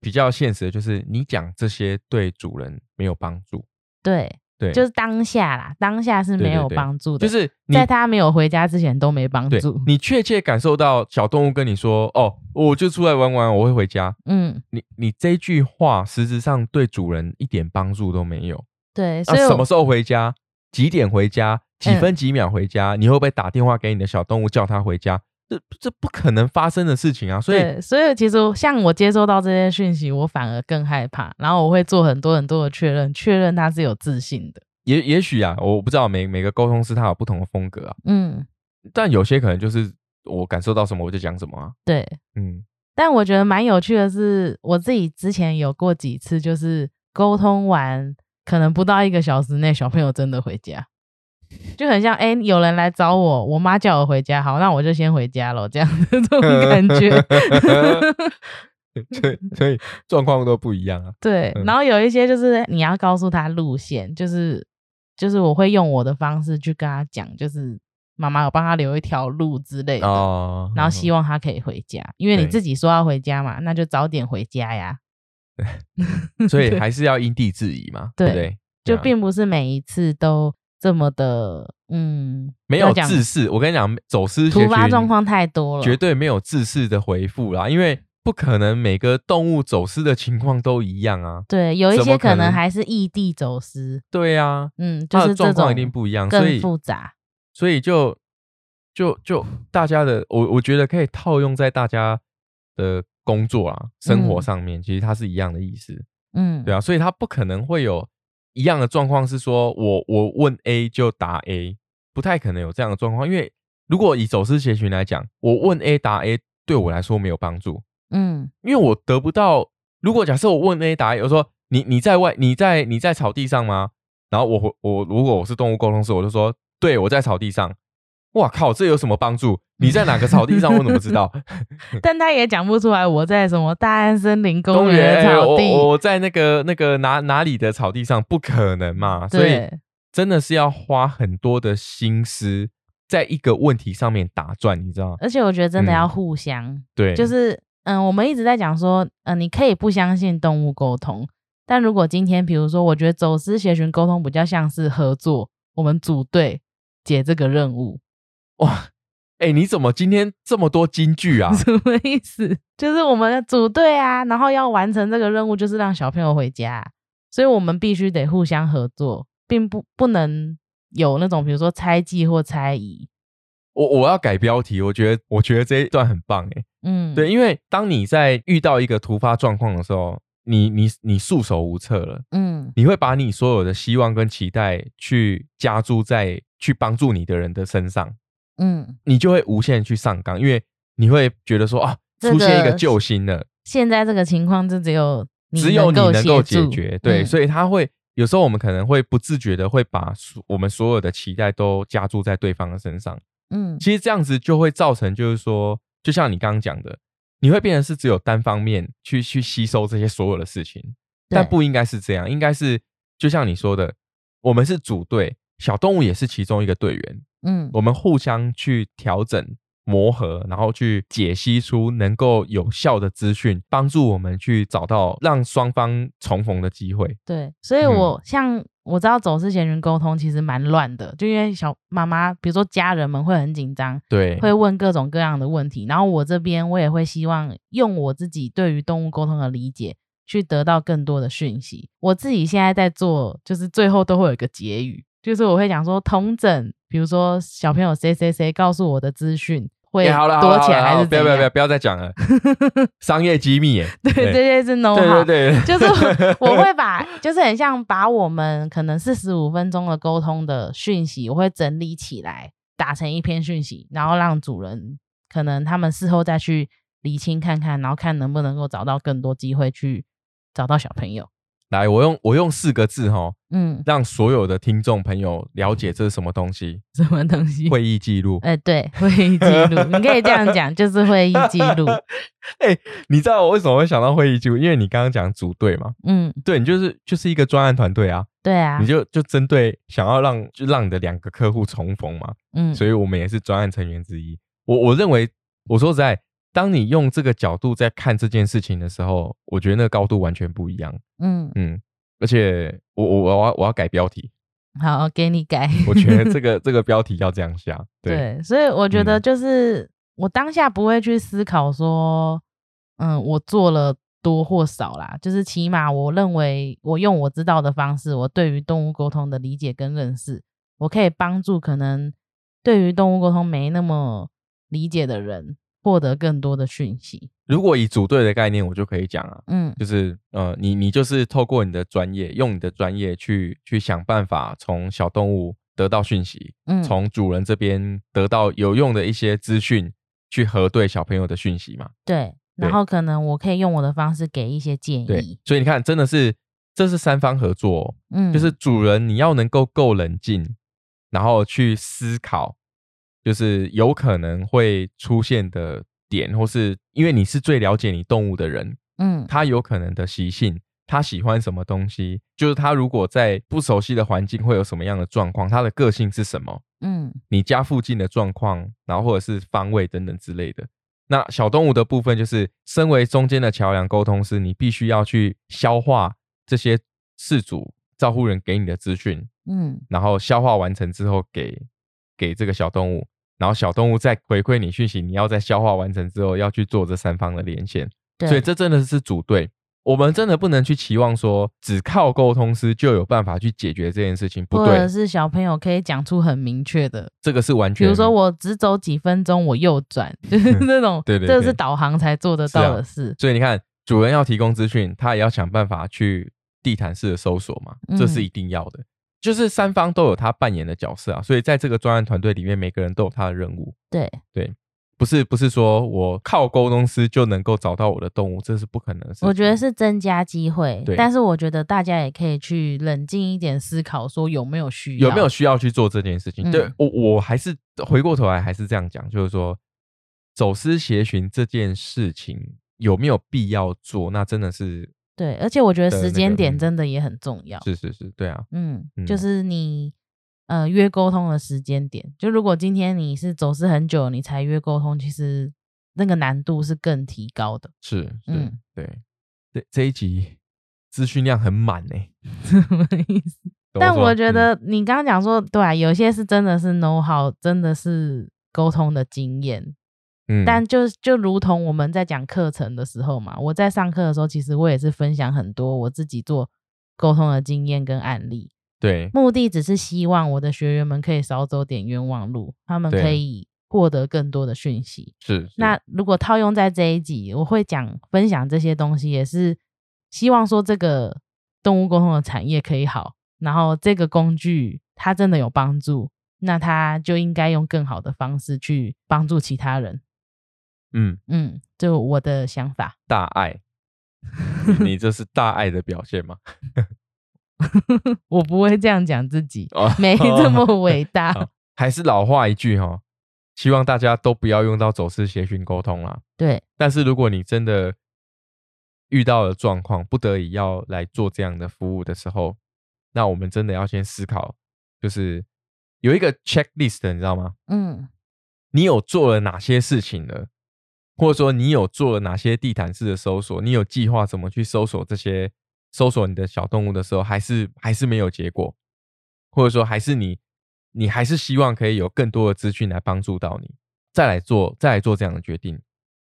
[0.00, 3.64] 比较现实的就是，你讲这些对主人没有帮助。
[4.02, 4.38] 对。
[4.58, 9.78] 对，就是当下啦，当下是没有帮助的，就是在他没有回家之前都没帮助。
[9.86, 18.64] 你确切感受到小动物跟你说：“哦，我就出来玩玩，我会回家。”嗯，你你这句话实质上对主人一点帮助都没有。
[18.94, 20.34] 对，所以什么时候回家？
[20.72, 21.60] 几点回家？
[21.78, 22.96] 几分几秒回家？
[22.96, 25.20] 你会不会打电话给你的小动物叫它回家？
[25.48, 27.40] 这这不可能发生的事情啊！
[27.40, 31.32] 所以，所以其实像我接收到这些讯息，我反而更害怕。
[31.38, 34.60] 然后我会做很多很多的确认，确认他是有自信的。
[34.84, 37.94] 也也许啊，我不知道每每个沟通师他有不同的风格啊。
[38.04, 38.46] 嗯，
[38.92, 39.92] 但有些可能就是
[40.24, 41.70] 我感受到什么我就讲什么啊。
[41.84, 42.64] 对，嗯。
[42.94, 50.86] 但我觉得蛮有趣的是，我自己之前有过几次，就是沟通完可能不到一个小时内，小朋友真的回家。
[51.76, 57.10] 就很像哎，有人来找我，我妈叫我回家，好，那我就先回家了，这样的这种感觉。
[59.20, 59.78] 对，所以
[60.08, 61.12] 状况都不一样啊。
[61.20, 64.66] 对，然后有一些就是你要告诉他路线，就是
[65.18, 67.78] 就是我会用我的方式去跟他讲，就是
[68.16, 70.06] 妈妈有帮他留一条路之类的，
[70.74, 74.96] 然后希望他可以回家，因为你自己说要回家嘛，那就早点回家呀。
[75.58, 75.66] 对，
[76.48, 78.12] 所以 还是要因地制宜嘛。
[78.16, 80.54] 对，就并不是每一次都。
[80.78, 83.48] 这么的，嗯，没有自视。
[83.50, 87.68] 我跟你讲，走私突发状况太多了，绝对没有自视的回复啦。
[87.68, 91.42] 因为不可能每个动物走私的情况都一样啊。
[91.48, 94.02] 对，有一些可能还是异地走私。
[94.10, 97.14] 对啊，嗯，就是状况一定不一样，所以复杂。
[97.54, 98.16] 所以就
[98.92, 102.20] 就就大家的，我我觉得可以套用在大家
[102.76, 106.04] 的工作啊、生活上面，其实它是一样的意思。
[106.34, 108.06] 嗯，对啊，所以它不可能会有。
[108.56, 111.76] 一样的状况是说，我我问 A 就答 A，
[112.14, 113.28] 不太可能有这样的状况。
[113.28, 113.52] 因为
[113.86, 117.82] 如果以走私协群来讲，我问 A 答 A 对我来说没有帮助。
[118.10, 119.70] 嗯，因为我得不到。
[120.00, 123.90] 如果假设我问 A 答 A，我说你你在外你在你在草地上吗？
[124.30, 127.74] 然后我我如果我是动物沟通师，我就说对我在草地上。
[128.36, 129.58] 哇靠，这有什么帮助？
[129.78, 130.72] 你在哪个草地上？
[130.72, 131.30] 我怎么知道？
[132.00, 139.28] 但他也讲不出来我在什么大安森林公园草地，我在那个那个哪哪里的草地上，不可能嘛。
[139.28, 139.68] 所以
[140.12, 142.70] 真的是要花很多的心思
[143.06, 145.16] 在一个问题上面打转，你知道？
[145.20, 151.28] 而且我觉得真的要互相，对，就是嗯，我们一直在讲说，嗯，你可以不相信动物沟通，
[151.66, 156.62] 但如果今天比如说，我觉得走私协寻沟通比较像是合作，我们组队
[157.04, 158.00] 解这个任务。
[158.58, 158.88] 哇，
[159.38, 161.52] 哎，你怎么今天这么多金句啊？
[161.56, 162.58] 什么意思？
[162.76, 166.84] 就是我们组队啊，然后要完成这个任务，就是让小朋友回家，
[167.30, 170.56] 所以我们必须得互相合作，并不不能
[170.90, 173.08] 有那种比如说猜忌或猜疑。
[173.74, 188.14] 我我要改标题，我觉得我觉得这一段很棒，哎，嗯，对，因为当你在遇到一个突发状况的时候，你你你束手无策了，嗯，你会把你所有的希望跟期待去加注在去帮助你的人的身上。
[188.58, 190.62] 嗯，你就会无限去上纲，因为
[190.96, 193.46] 你会觉得说啊，出现一个救星了。
[193.64, 200.12] 现在这个情况就只有只有你能够解决，对，所以他会有时候我们可能会不自觉的会把
[200.46, 203.18] 我们所有的期待都加注在对方的身上。
[203.50, 206.98] 嗯，其实这样子就会造成，就是说，就像你刚刚讲的，
[207.40, 210.94] 你会变成是只有单方面去去吸收这些所有的事情，
[211.28, 212.80] 但不应该是这样，应该是
[213.18, 213.94] 就像你说的，
[214.40, 217.20] 我们是组队，小动物也是其中一个队员。
[217.46, 227.16] 嗯，我们互相去调整、磨合，然后去解析出能够有效的资讯，帮助我们去找到让双方重逢的机会。
[227.24, 241.88] 对，所以我像我知道走私前人沟通其实蛮乱的，就因为小妈妈，比如说家人们会很紧张，对，会问各种各样的问题，然后我这边我也会希望用我自己对于动物沟通的理解，去得到更多的讯息。
[242.00, 245.04] 我自己现在在做，就是最后都会有一个结语。
[245.26, 250.04] 就是我会讲说，同整，比如说小朋友谁谁谁告诉我的资讯会
[250.40, 252.12] 多钱还是不要不要不要不要再讲了，
[253.02, 253.88] 商业机密耶。
[254.04, 255.84] 对，这些是 no 对对对，就是
[256.38, 264.96] 我会把，就是很像把我们可能四十五分钟的沟通的讯息，我会整理起来，打成一篇讯息，然后让主人
[265.28, 266.68] 可能他们事后再去
[267.02, 270.04] 理清看看，然后看能不能够找到更多机会去
[270.54, 271.28] 找到小朋友。
[271.70, 276.80] 来，我用我用四个字哈，嗯，让所有的听众朋友了解这是什么东西？
[276.94, 277.68] 什么东西？
[277.68, 278.38] 会议记录。
[278.42, 281.86] 哎，对，会议记录，你可以这样讲， 就是会议记录。
[282.62, 284.56] 哎，你知道我为什么会想到会议记录？
[284.56, 294.38] 因为你刚刚讲组队嘛，嗯，对你就是就是一个专案团队啊，对啊，你就就针对想要让就让你的两个客户重逢嘛，嗯，所以我们也是专案成员之一。
[294.66, 295.28] 我我认为，
[295.68, 296.20] 我说实在。
[296.56, 300.90] 当你用这个角度在看这件事情的时候，我觉得那个高度完全不一样。
[301.18, 301.78] 嗯嗯，
[302.18, 304.30] 而且我我我要我要改标题，
[304.80, 305.68] 好，给你改。
[305.86, 307.84] 我觉得这个 这个标题要这样下。
[308.00, 312.40] 对，所以我觉得就是我当下不会去思考说，
[312.96, 320.42] 嗯，我做了多或少啦，就是起码我认为我用我知道的方式，我对于动物沟通的理解跟认识，
[320.78, 322.10] 我可以帮助可能
[322.62, 324.30] 对于动物沟通没那么
[324.70, 325.58] 理解的人。
[325.86, 327.30] 获得更多的讯息。
[327.46, 339.92] 如果以组队的概念，我就可以讲啊，嗯，就是呃，你你就是透过你的专业，用你的专业去去想办法从小动物得到讯息，嗯，从主人这边得到有用的一些资讯，
[340.28, 341.90] 去核对小朋友的讯息嘛。
[342.04, 345.06] 对，然后可能我可以用我的方式给一些建议。
[345.06, 346.34] 对所以你看，真的是
[346.74, 350.56] 这是三方合作，嗯，就是主人你要能够够冷静，
[351.10, 352.56] 然后去思考。
[353.26, 370.64] 就是有可能会出现的点，或是因为你是最了解你动物的人，嗯，他有可能的习性，他喜欢什么东西，就是他如果在不熟悉的环境会有什么样的状况，他的个性是什么，嗯，你家附近的状况，然后或者是方位等等之类的。
[371.08, 376.14] 那小动物的部分，就是身为中间的桥梁沟通师，你必须要去消化
[376.46, 376.78] 这些
[377.18, 381.60] 事主照护人给你的资讯，嗯，然后消化完成之后，给
[382.16, 383.04] 给这个小动物。
[383.38, 387.88] 然后小动物再回馈你讯息，你要在消化完成之后，要去做这三方的连线。
[388.20, 389.50] 所以这真的是组队，
[389.82, 394.44] 我们真的不能去期望说只靠沟通师就有办法去解决这件事情。
[394.46, 397.86] 不对，或者是小朋友可以讲出很明确的，这个是完全。
[397.86, 403.14] 比如说我只走几分钟，我右转， 就是那种，对对，这是导航才做得到的事。
[403.18, 406.32] 所以你看，主人要提供资讯，他也要想办法去
[406.62, 408.80] 地毯式的搜索嘛，这是一定要的。
[409.26, 413.74] 就是三方都有他扮演的角色啊，所以在这个专案团队里面，每个人都有他的任务。
[413.90, 414.54] 对对，
[414.96, 419.02] 不是不是说我靠沟通师就能够找到我的动物，这是不可能。
[419.22, 426.48] 我觉得是增加机会，但是我觉得大家也可以去冷静一点思考，说有没有需要，有没有需要去做这件事情。
[426.52, 429.58] 对我我还是回过头来还是这样讲，就是说
[430.36, 434.94] 走私协寻这件事情有没有必要做，那真的是。
[435.16, 437.58] 对，而且我觉得时间点真的也很重要。
[437.64, 439.92] 是是是，对啊，嗯，就是你
[440.46, 445.50] 呃约沟通的时间点，就如果今天你是走失很久，你才约沟通，其实
[445.94, 447.70] 那个难度是更提高的。
[447.80, 449.00] 是，嗯，对，
[449.52, 450.36] 这这一集
[450.90, 451.94] 资讯量很满呢，
[452.44, 453.38] 什么意思？
[453.78, 459.74] 但我觉得你刚刚讲说，对啊，有些是真的是 know how，真的是沟通的经验。
[460.44, 466.50] 但就就如同我们在讲课程的时候嘛，我在上课的时候，其实我也是分享很多我自己做
[466.96, 468.50] 沟通的经验跟案例。
[468.78, 475.14] 对，目的只是希望我的学员们可以少走点冤枉路，他们可以获得更多的讯息。
[475.20, 475.48] 是。
[475.56, 479.56] 那如果套用在这一集，我会讲分享这些东西，也是
[480.10, 481.20] 希望说这个
[481.62, 486.10] 动物沟通的产业可以好，然后这个工具它真的有帮助，
[486.40, 490.00] 那它就应该用更好的方式去帮助其他人。
[490.98, 493.60] 嗯嗯，就我的想法，大爱，
[494.80, 496.38] 你这是大爱的表现吗？
[498.28, 499.68] 我不会这样讲自己，
[499.98, 501.50] 没这么伟大。
[501.74, 503.02] 还是老话一句哈，
[503.54, 506.20] 希望大家都不要用到走私协讯沟通啦。
[506.36, 507.94] 对，但是如果你真的
[509.10, 512.56] 遇到了状况，不得已要来做这样的服务的时候，
[513.12, 514.54] 那我们真的要先思考，
[515.02, 515.44] 就是
[516.00, 517.54] 有一个 checklist，你知道吗？
[517.66, 518.08] 嗯，
[518.70, 520.46] 你有做了哪些事情呢？
[521.16, 523.62] 或者说你有做了哪些地毯式的搜索？
[523.62, 525.50] 你有计划怎么去搜索这些
[525.92, 528.74] 搜索你的小动物的时候，还是还是没有结果？
[529.50, 530.38] 或者说还是你
[530.92, 533.74] 你还是希望可以有更多的资讯来帮助到你，
[534.12, 535.80] 再来做再来做这样的决定。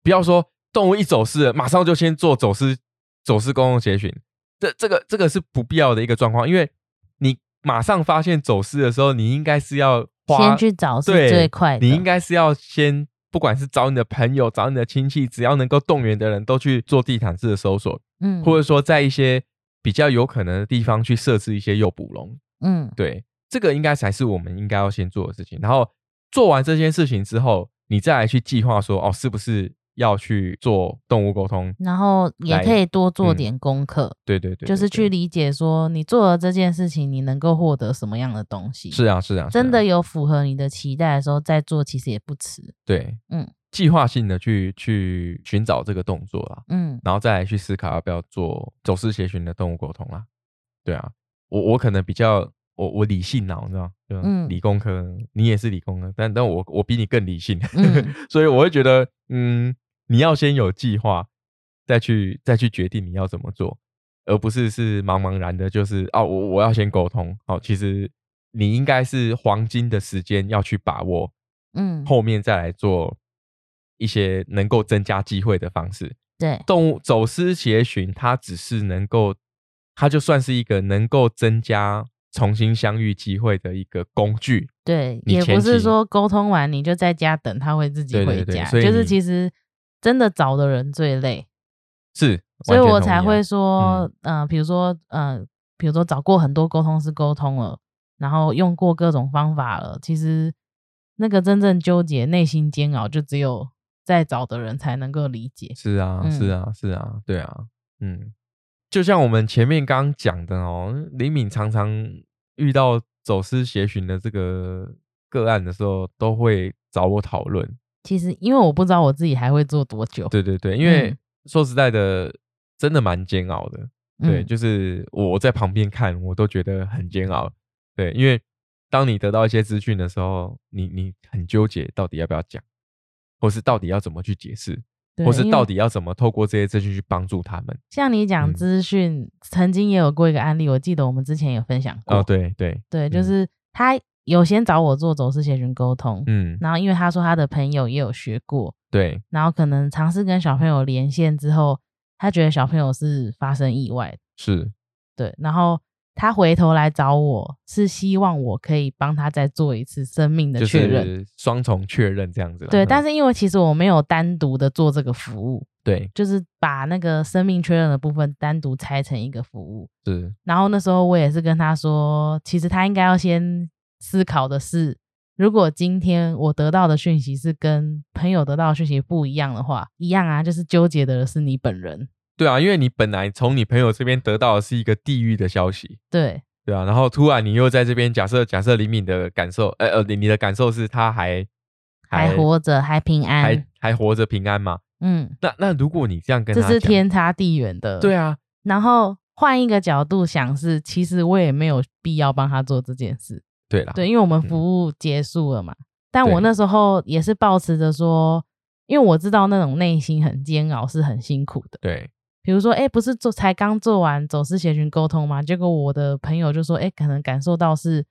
[0.03, 2.79] 不要说动物一走失，马上就先做走失
[3.23, 4.11] 走失公共协寻，
[4.59, 6.71] 这这个这个是不必要的一个状况，因为
[7.19, 10.09] 你马上发现走失的时候，你应该是要
[10.39, 13.08] 先去找是最快的，你应该是要先。
[13.31, 19.43] 不管是找你的朋友、找你的亲戚，只要能够动员的人都去做地毯式的搜索，嗯，或者说在一些
[19.83, 25.59] 比较有可能的地方去设置一些诱捕笼，嗯，对，这个应该才是我们应该要先做的事情。
[25.61, 25.89] 然后
[26.31, 34.17] 做完这件事情之后，你再来去计划说，哦，是不是要去做动物沟通，然后也可以多做点功课。
[34.25, 38.93] 对对对，就是去理解说你做了这件事情，你能够获得什么样的东西。
[38.93, 42.63] 是啊是啊，真的有符合你的期待的时候再做，其实也不迟。
[42.85, 50.25] 对，嗯，计划性的去去寻找这个动作啦，嗯，然后再来去思考要不要做走私协寻的动物沟通啦。
[50.85, 51.11] 对啊，
[51.49, 52.51] 我我可能比较。
[52.79, 53.91] 我我理性脑，你知道
[54.23, 57.61] 嗯，理工科，你也是理工科，但但我我比你更理性，
[58.31, 59.75] 所以我会觉得，嗯，
[60.09, 61.29] 你要先有计划，
[61.87, 63.79] 再去再去决定你要怎么做，
[64.25, 68.11] 而不是是茫茫然的，就是哦，我我要先沟通，好，其实
[68.51, 71.33] 你应该是黄金的时间要去把握，
[71.75, 73.17] 嗯，后面再来做
[73.99, 76.17] 一些能够增加机会的方式。
[76.39, 79.35] 对，动物走私协寻，它只是能够，
[79.95, 82.07] 它就算是一个能够增加。
[82.31, 89.51] 重新相遇机会的一个工具，对，也不是说沟通完你就在家等他会自己回家，就是其实
[90.01, 91.47] 真的找的人最累，
[92.15, 95.47] 是，所以我才会说，嗯，比如说，嗯，
[95.77, 97.79] 比如说找过很多沟通师沟通了，
[98.17, 100.55] 然后用过各种方法了，其实
[101.17, 103.69] 那个真正纠结、内心煎熬，就只有
[104.05, 105.73] 在找的人才能够理解。
[105.75, 107.67] 是啊，是啊，是啊，对啊，
[108.01, 108.33] 嗯。
[108.91, 111.91] 就像我们前面刚讲的哦，李敏常常
[112.57, 114.95] 遇到走私协寻的这个
[115.29, 117.79] 个案的时候，都会找我讨论。
[118.03, 120.27] 其实，因为我不知道我自己还会做多久。
[120.29, 122.35] 对对对，因为说实在的，
[122.79, 123.89] 真的蛮煎熬的。
[124.23, 127.53] 对，就是我在旁边看，我都觉得很煎熬。
[127.95, 128.41] 对，因为
[128.91, 132.63] 当你得到一些资讯的时候，你你很纠结，到底要不要讲，
[133.41, 134.83] 或是到底要怎么去解释。
[135.25, 137.77] 或是到底要怎么透过这些资讯去帮助他们？
[137.91, 142.19] 像你讲资讯，曾经也有过一个案例，我记得我们之前有分享过。
[142.19, 143.99] 哦，对对对，就是他
[144.29, 151.79] 有先找我做走私协寻沟通，嗯，然后因为他说他的朋友也有学过，对，然后可能尝试跟小朋友连线之后，
[152.19, 154.71] 他觉得小朋友是发生意外，是，
[155.17, 155.81] 对，然后。
[156.21, 162.67] 他回头来找我是希望我可以帮他再做一次生命的确认，双重确认这样子。
[162.67, 169.89] 对，但是因为其实我没有单独的做这个服务，对，就是把那个生命确认的部分单独拆成一个服务。
[170.05, 170.35] 是。
[170.43, 173.71] 然后那时候我也是跟他说，其实他应该要先
[174.01, 174.99] 思考的是，
[175.37, 182.09] 如果今天我得到的讯息是跟朋友得到的讯息不一样的话，一样啊，就是纠结的是你本人。
[182.37, 191.45] 对啊，因为你本来从你朋友这边得到的是一个地狱的消息，对对啊，然后突然你又在这边假设假设李敏的感受，呃呃，你你的感受是他还
[192.09, 194.79] 还活着，还平安，还还活着平安吗？
[195.01, 198.37] 嗯，那那如果你这样跟这是天差地远的，对啊。
[198.63, 205.75] 然后换一个角度想，是其实我也没有必要帮他做这件事，对啦，对，因为我们服务结束了嘛。
[206.11, 208.45] 但我那时候也是保持着说，
[208.87, 212.11] 因为我知道那种内心很煎熬，是很辛苦的，对。
[212.41, 215.43] 比如说，哎，不是做才刚做完走私协群沟通吗？
[215.43, 218.07] 结果我的朋友就说，哎，可能感受到是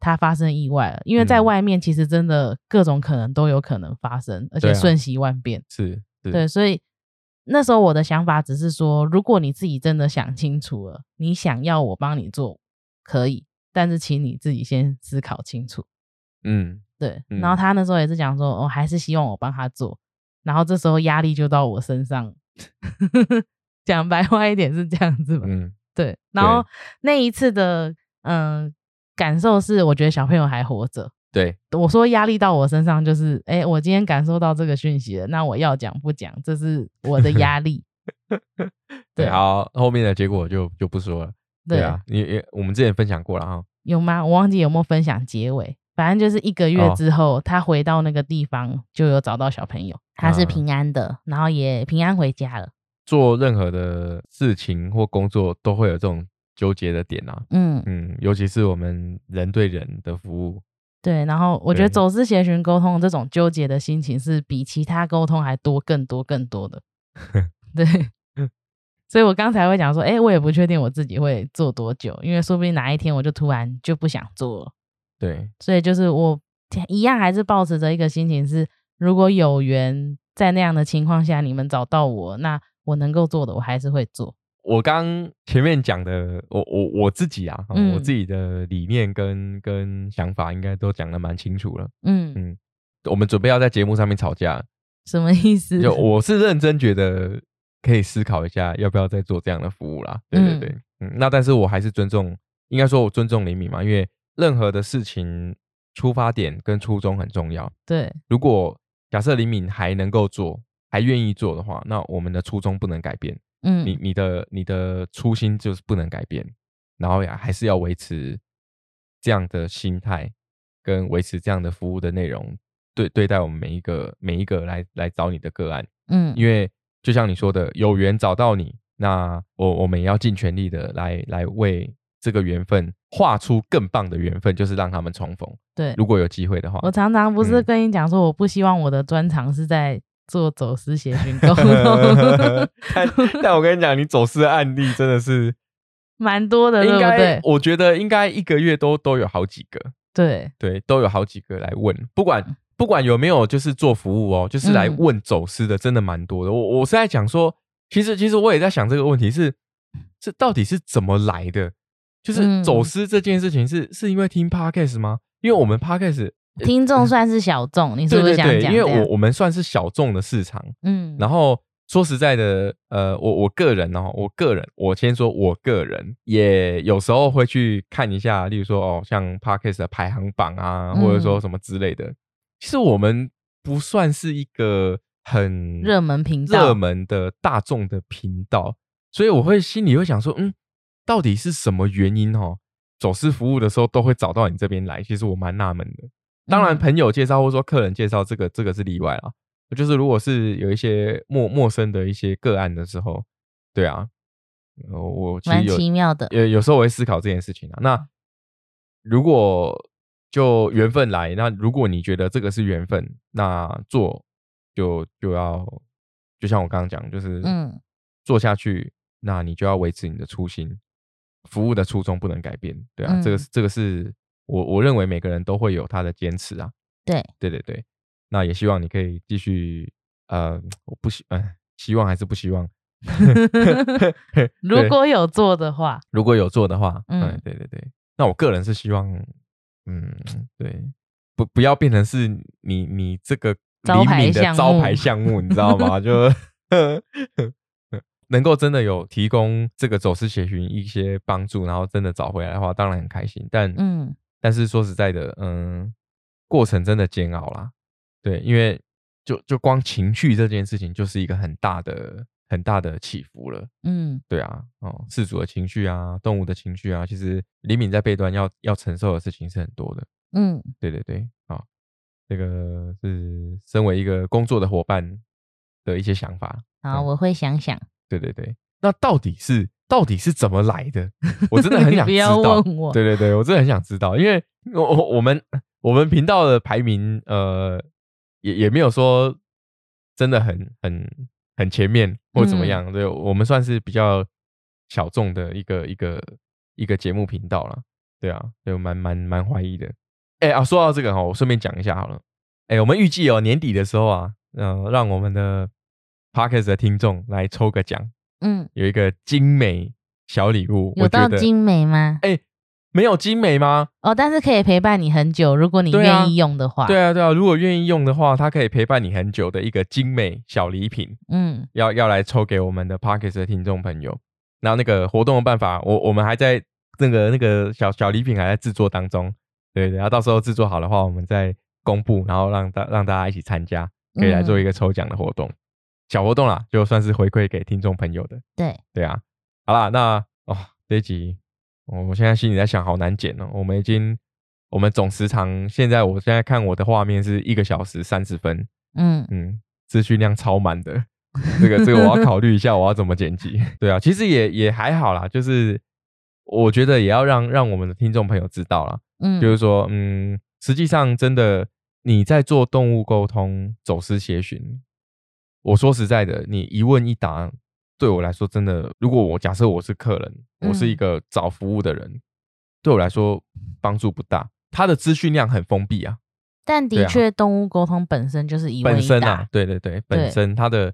[0.00, 5.62] 他发生意外了，因为在外面其实真的各种可能都有可能发生，而且瞬息万变。
[5.68, 6.82] 是，对，所以
[7.44, 12.58] 那时候我的想法只是说，如果你自己真的想清楚了，你想要我帮你做，
[13.04, 15.84] 可以，但是请你自己先思考清楚。
[16.44, 17.22] 嗯，对。
[17.28, 19.98] 然后他那时候也是讲说，我还是希望我帮他做，
[20.42, 22.34] 然后这时候压力就到我身上。
[23.84, 26.16] 讲白话一点是这样子吧，嗯，对。
[26.30, 26.64] 然后
[27.00, 27.92] 那一次的
[28.22, 28.72] 嗯
[29.16, 31.10] 感受是，我觉得小朋友还活着。
[31.32, 37.82] 对，我说压力到我身上就是，哎，我今天感受到这个讯息了，那我要讲不讲，这是我的压力。
[39.16, 41.32] 对，好，后面的结果就就不说了。
[41.68, 43.62] 对啊，你也我们之前分享过了哈。
[43.84, 44.24] 有吗？
[44.24, 45.76] 我忘记有没有分享结尾。
[45.94, 52.70] 反正就是一个月之后，他回到那个地方，就有找到小朋友，他是平安的，然后也平安回家了。
[53.04, 57.42] 做任何的事情或工作，都会有这种纠结的点啊。
[57.50, 60.62] 嗯嗯，尤其是我们人对人的服务。
[61.02, 66.80] 对，然后我觉得走私协寻沟通这种纠结的心情，是比其他沟通还多、更多、更多的。
[67.76, 67.84] 对，
[69.12, 74.72] 所以我刚才会讲说，哎，我也不确定我自己会做多久，因为说不定哪一天我就突然就不想做了。
[75.18, 76.40] 对，所以就是我
[76.88, 84.34] 一样还是保持着一个心情是，如果有缘在那样的情况下，你们找到我，那我能够做的，我还是会做。
[84.62, 91.86] 我刚前面讲的，我我我自己啊，我自己的理念跟跟想法应该都讲的蛮清楚了。
[92.04, 92.56] 嗯嗯，
[93.10, 94.64] 我们准备要在节目上面吵架，
[95.04, 95.82] 什么意思？
[95.82, 97.42] 就我是认真觉得
[97.82, 100.18] 可以思考一下，要不要再做这样的服务啦。
[100.30, 102.34] 对对对，嗯，那但是我还是尊重，
[102.68, 104.08] 应该说我尊重李敏嘛，因为。
[104.34, 105.54] 任何的事情
[105.92, 107.70] 出发点跟初衷很重要。
[107.84, 108.74] 对，如果
[109.10, 110.58] 假设李敏还能够做，
[110.88, 113.38] 还愿意做的话，那我们的初衷不能改变。
[113.60, 116.42] 嗯，你你的你的初心就是不能改变，
[116.96, 118.40] 然后呀，还是要维持
[119.20, 120.32] 这样的心态，
[120.82, 122.56] 跟维持这样的服务的内容，
[122.94, 125.86] 对对待我们每一个每一个来来找你的个案。
[126.06, 126.70] 嗯，因为
[127.02, 135.48] 就像你说的，有缘找到你，那我我们也要尽全力的来来为这个缘分画出更棒的缘分，就是让他们重逢。
[135.74, 140.00] 对，如果有机会的话，我常常不是跟你讲说，我不希望我的专长是在。
[140.28, 141.66] 做走私协寻沟通，
[142.94, 145.52] 但 但我跟你讲，你走私的案例真的是
[146.16, 147.40] 蛮多的，对不对？
[147.42, 149.78] 我觉得应该一个月都都有好几个，
[150.14, 152.42] 对对，都有好几个来问，不管
[152.76, 156.52] 不管有没有就是做服务哦，就是来问走私的，真的蛮多的。
[156.52, 157.54] 我我是在讲说，
[157.90, 159.54] 其实其实我也在想这个问题是，
[160.20, 161.72] 这到底是怎么来的？
[162.22, 165.18] 就是走私这件事情是是因为听 podcast 吗？
[165.40, 166.30] 因为我们 podcast。
[166.58, 168.70] 听众算是小众，你是不是想讲？
[168.70, 171.16] 因为我我们算是小众的市场，嗯。
[171.18, 171.58] 然后
[171.88, 182.12] 说实在的，呃，我我个人哦，我个人，我先说我个人，也有时候会去看一下，例如说哦，像 podcast 的排行榜啊，或者说什么之类的。
[182.62, 183.28] 其实我们
[183.60, 188.76] 不算是一个很热门频道、热门的大众的频道，
[189.10, 190.54] 所以我会心里会想说，嗯，
[191.04, 192.58] 到底是什么原因哦？
[193.00, 196.08] 走私服务的时候都会找到你这边来，其实我蛮纳闷的。
[196.46, 199.32] 当然，朋友介绍或者说客人介绍，这个这个是例外啊。
[199.76, 203.24] 就是如果是有一些陌陌生的一些个案的时候，
[203.74, 204.06] 对啊，
[204.88, 206.28] 我蛮奇妙的。
[206.30, 207.80] 有有时候我会思考这件事情啊。
[207.82, 208.06] 那
[209.02, 209.76] 如果
[210.32, 214.24] 就缘分来，那如果你觉得这个是缘分，那做
[214.74, 215.64] 就就要
[216.40, 217.80] 就像我刚刚讲，就是嗯，
[218.24, 220.80] 做下去，那你就要维持你的初心，
[221.44, 222.76] 服务的初衷不能改变。
[222.96, 224.12] 对啊，这个这个是。
[224.46, 226.70] 我我认为每个人都会有他的坚持啊，
[227.04, 227.24] 对。
[227.38, 227.82] 对对对，
[228.28, 229.90] 那也希望你可以继续，
[230.26, 232.68] 呃，我不希，嗯，希望还是不希望，
[234.60, 239.08] 如果有做的话，如果有做的话，嗯，对对对，那我个人是希望，
[239.86, 240.14] 嗯，
[240.56, 240.82] 对，
[241.36, 242.28] 不不要变成是
[242.60, 245.98] 你你这个招牌的招牌项目，你知道吗？
[246.00, 246.30] 就
[248.28, 254.14] 能够真的有提供这个走私协寻一些帮助，然后真的找回来的话，当然很开心，但嗯。
[254.44, 255.94] 但是说实在的，嗯，
[256.48, 257.70] 过程真的煎熬啦，
[258.20, 258.80] 对，因为
[259.24, 271.64] 就就光情绪这件事情就是一个很大的很大的起伏了，嗯，对啊，哦，事主的情绪啊，动物的情绪啊，其实李敏在背端要要承受的事情是很多的，嗯，对对对，啊，
[272.28, 275.18] 这个是身为一个工作的伙伴
[275.82, 279.70] 的一些想法，好，我会想想，对对对，那到底是？
[279.88, 281.10] 到底是怎么来的？
[281.50, 282.62] 我真的很想知道。
[282.92, 284.42] 对对对，我真的很想知道，因为
[284.74, 285.42] 我我们
[285.80, 287.82] 我们频道的排名，呃，
[288.42, 289.38] 也也没有说
[290.16, 291.06] 真的很很
[291.56, 292.92] 很前面或怎么样。
[292.92, 294.24] 对，我们算是比较
[294.88, 296.22] 小众的一个一个
[296.74, 297.82] 一个节目频道了。
[298.20, 299.92] 对啊，就蛮蛮蛮怀疑的。
[300.40, 302.20] 哎啊，说到这个哈，我顺便讲一下好了。
[302.68, 305.68] 哎，我们预计哦年底的时候啊，嗯，让我们的
[306.32, 308.10] Parkes 的听众来抽个奖。
[308.40, 309.92] 嗯，有一个精美
[310.28, 312.18] 小礼物，有到精美吗？
[312.22, 312.38] 哎，
[312.92, 313.88] 没有精美吗？
[314.02, 316.86] 哦，但是可以陪伴你很久，如果你愿意用的话。
[316.86, 321.16] 对啊，对啊，如果愿意用的话，它可以陪伴你很久的一个精美小礼品。
[321.28, 324.18] 嗯，要要来抽给我们的 Parkes 的听众朋友。
[324.60, 326.62] 然后那个活动的办法，我我们还在
[326.98, 329.34] 那个那个小小礼品还在制作当中。
[329.74, 335.50] 对对，然后到时候制作好的话，我们再公布，然后让大让大家一起参加，可以来做一个抽奖的活动。
[336.10, 338.38] 小活动啦，就算是回馈给听众朋友的。
[338.54, 339.18] 对对啊，
[339.66, 341.38] 好啦，那哦这一集，
[341.86, 343.50] 我现在心里在想，好难剪哦。
[343.52, 344.16] 我们已经，
[344.70, 348.66] 我们总时长现在，我现在看我的画面是一个小时三十分。
[348.94, 351.04] 嗯嗯，资讯量超满的，
[351.60, 353.60] 这个这个我要考虑一下，我要怎么剪辑。
[353.80, 355.80] 对啊，其实也也还好啦，就是
[356.44, 359.00] 我觉得也要让让我们的听众朋友知道啦。
[359.18, 361.68] 嗯，就是说，嗯，实际上真的
[362.02, 364.80] 你在做动物沟通、走私协寻。
[365.62, 367.50] 我说实在的，你一问一答，
[368.02, 370.34] 对我来说真的，如果我假设我是客人，
[370.66, 372.20] 我是一个找服务的人，
[372.82, 373.40] 对我来说
[373.80, 374.50] 帮助不大。
[374.72, 376.16] 他的资讯量很封闭啊。
[376.64, 379.46] 但的确，动物沟通本身就是一问一答。
[379.52, 380.92] 对对对，本身它的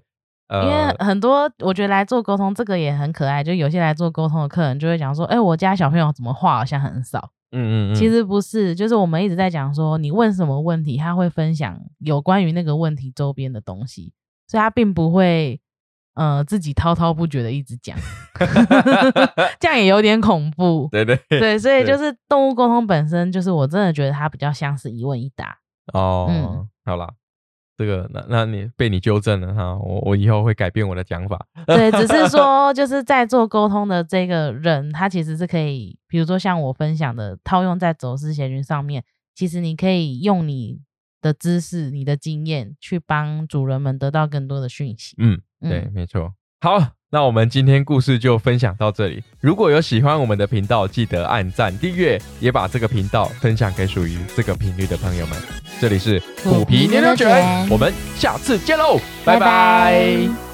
[0.49, 7.95] 呃，因为很多我觉得来做沟通这个也很可爱，就有些来做沟通的客人就会讲说：“哎，我家小朋友怎么话好像很少。”嗯嗯嗯。
[7.95, 14.13] 其实不是，就是我们一直在讲说，你问什么问题，他会分享有关于那个问题周边的东西。
[14.47, 15.59] 所以他并不会，
[16.19, 17.97] 呃，自己滔滔不绝的一直讲，
[19.57, 20.89] 这样也有点恐怖。
[20.91, 25.57] 对对对，所以就是动物沟通本身就是，我真的觉得它比较像是一问一答。
[25.93, 27.09] 哦，嗯，好啦，
[27.77, 31.47] 这个那那你被你纠正了哈，我我以后会改变我的讲法。
[31.65, 40.81] 对，只是 说就是在做沟通的这个人，他其实是可以，比如说像我分享的，套用在走私协军上面，其实你可以用你
[41.21, 45.15] 的知识、你的经验去帮主人们得到更多的讯息。
[45.17, 46.33] 嗯，对，没错。
[46.61, 46.93] 好。
[47.11, 49.23] 那我们今天故事就分享到这里。
[49.39, 55.35] 如果有喜欢我们的频道，记得按赞订阅，也把这个频道分享给属于这个频率的朋友们。
[55.81, 60.48] 这里是虎皮牛牛卷，我们下次见喽，拜拜。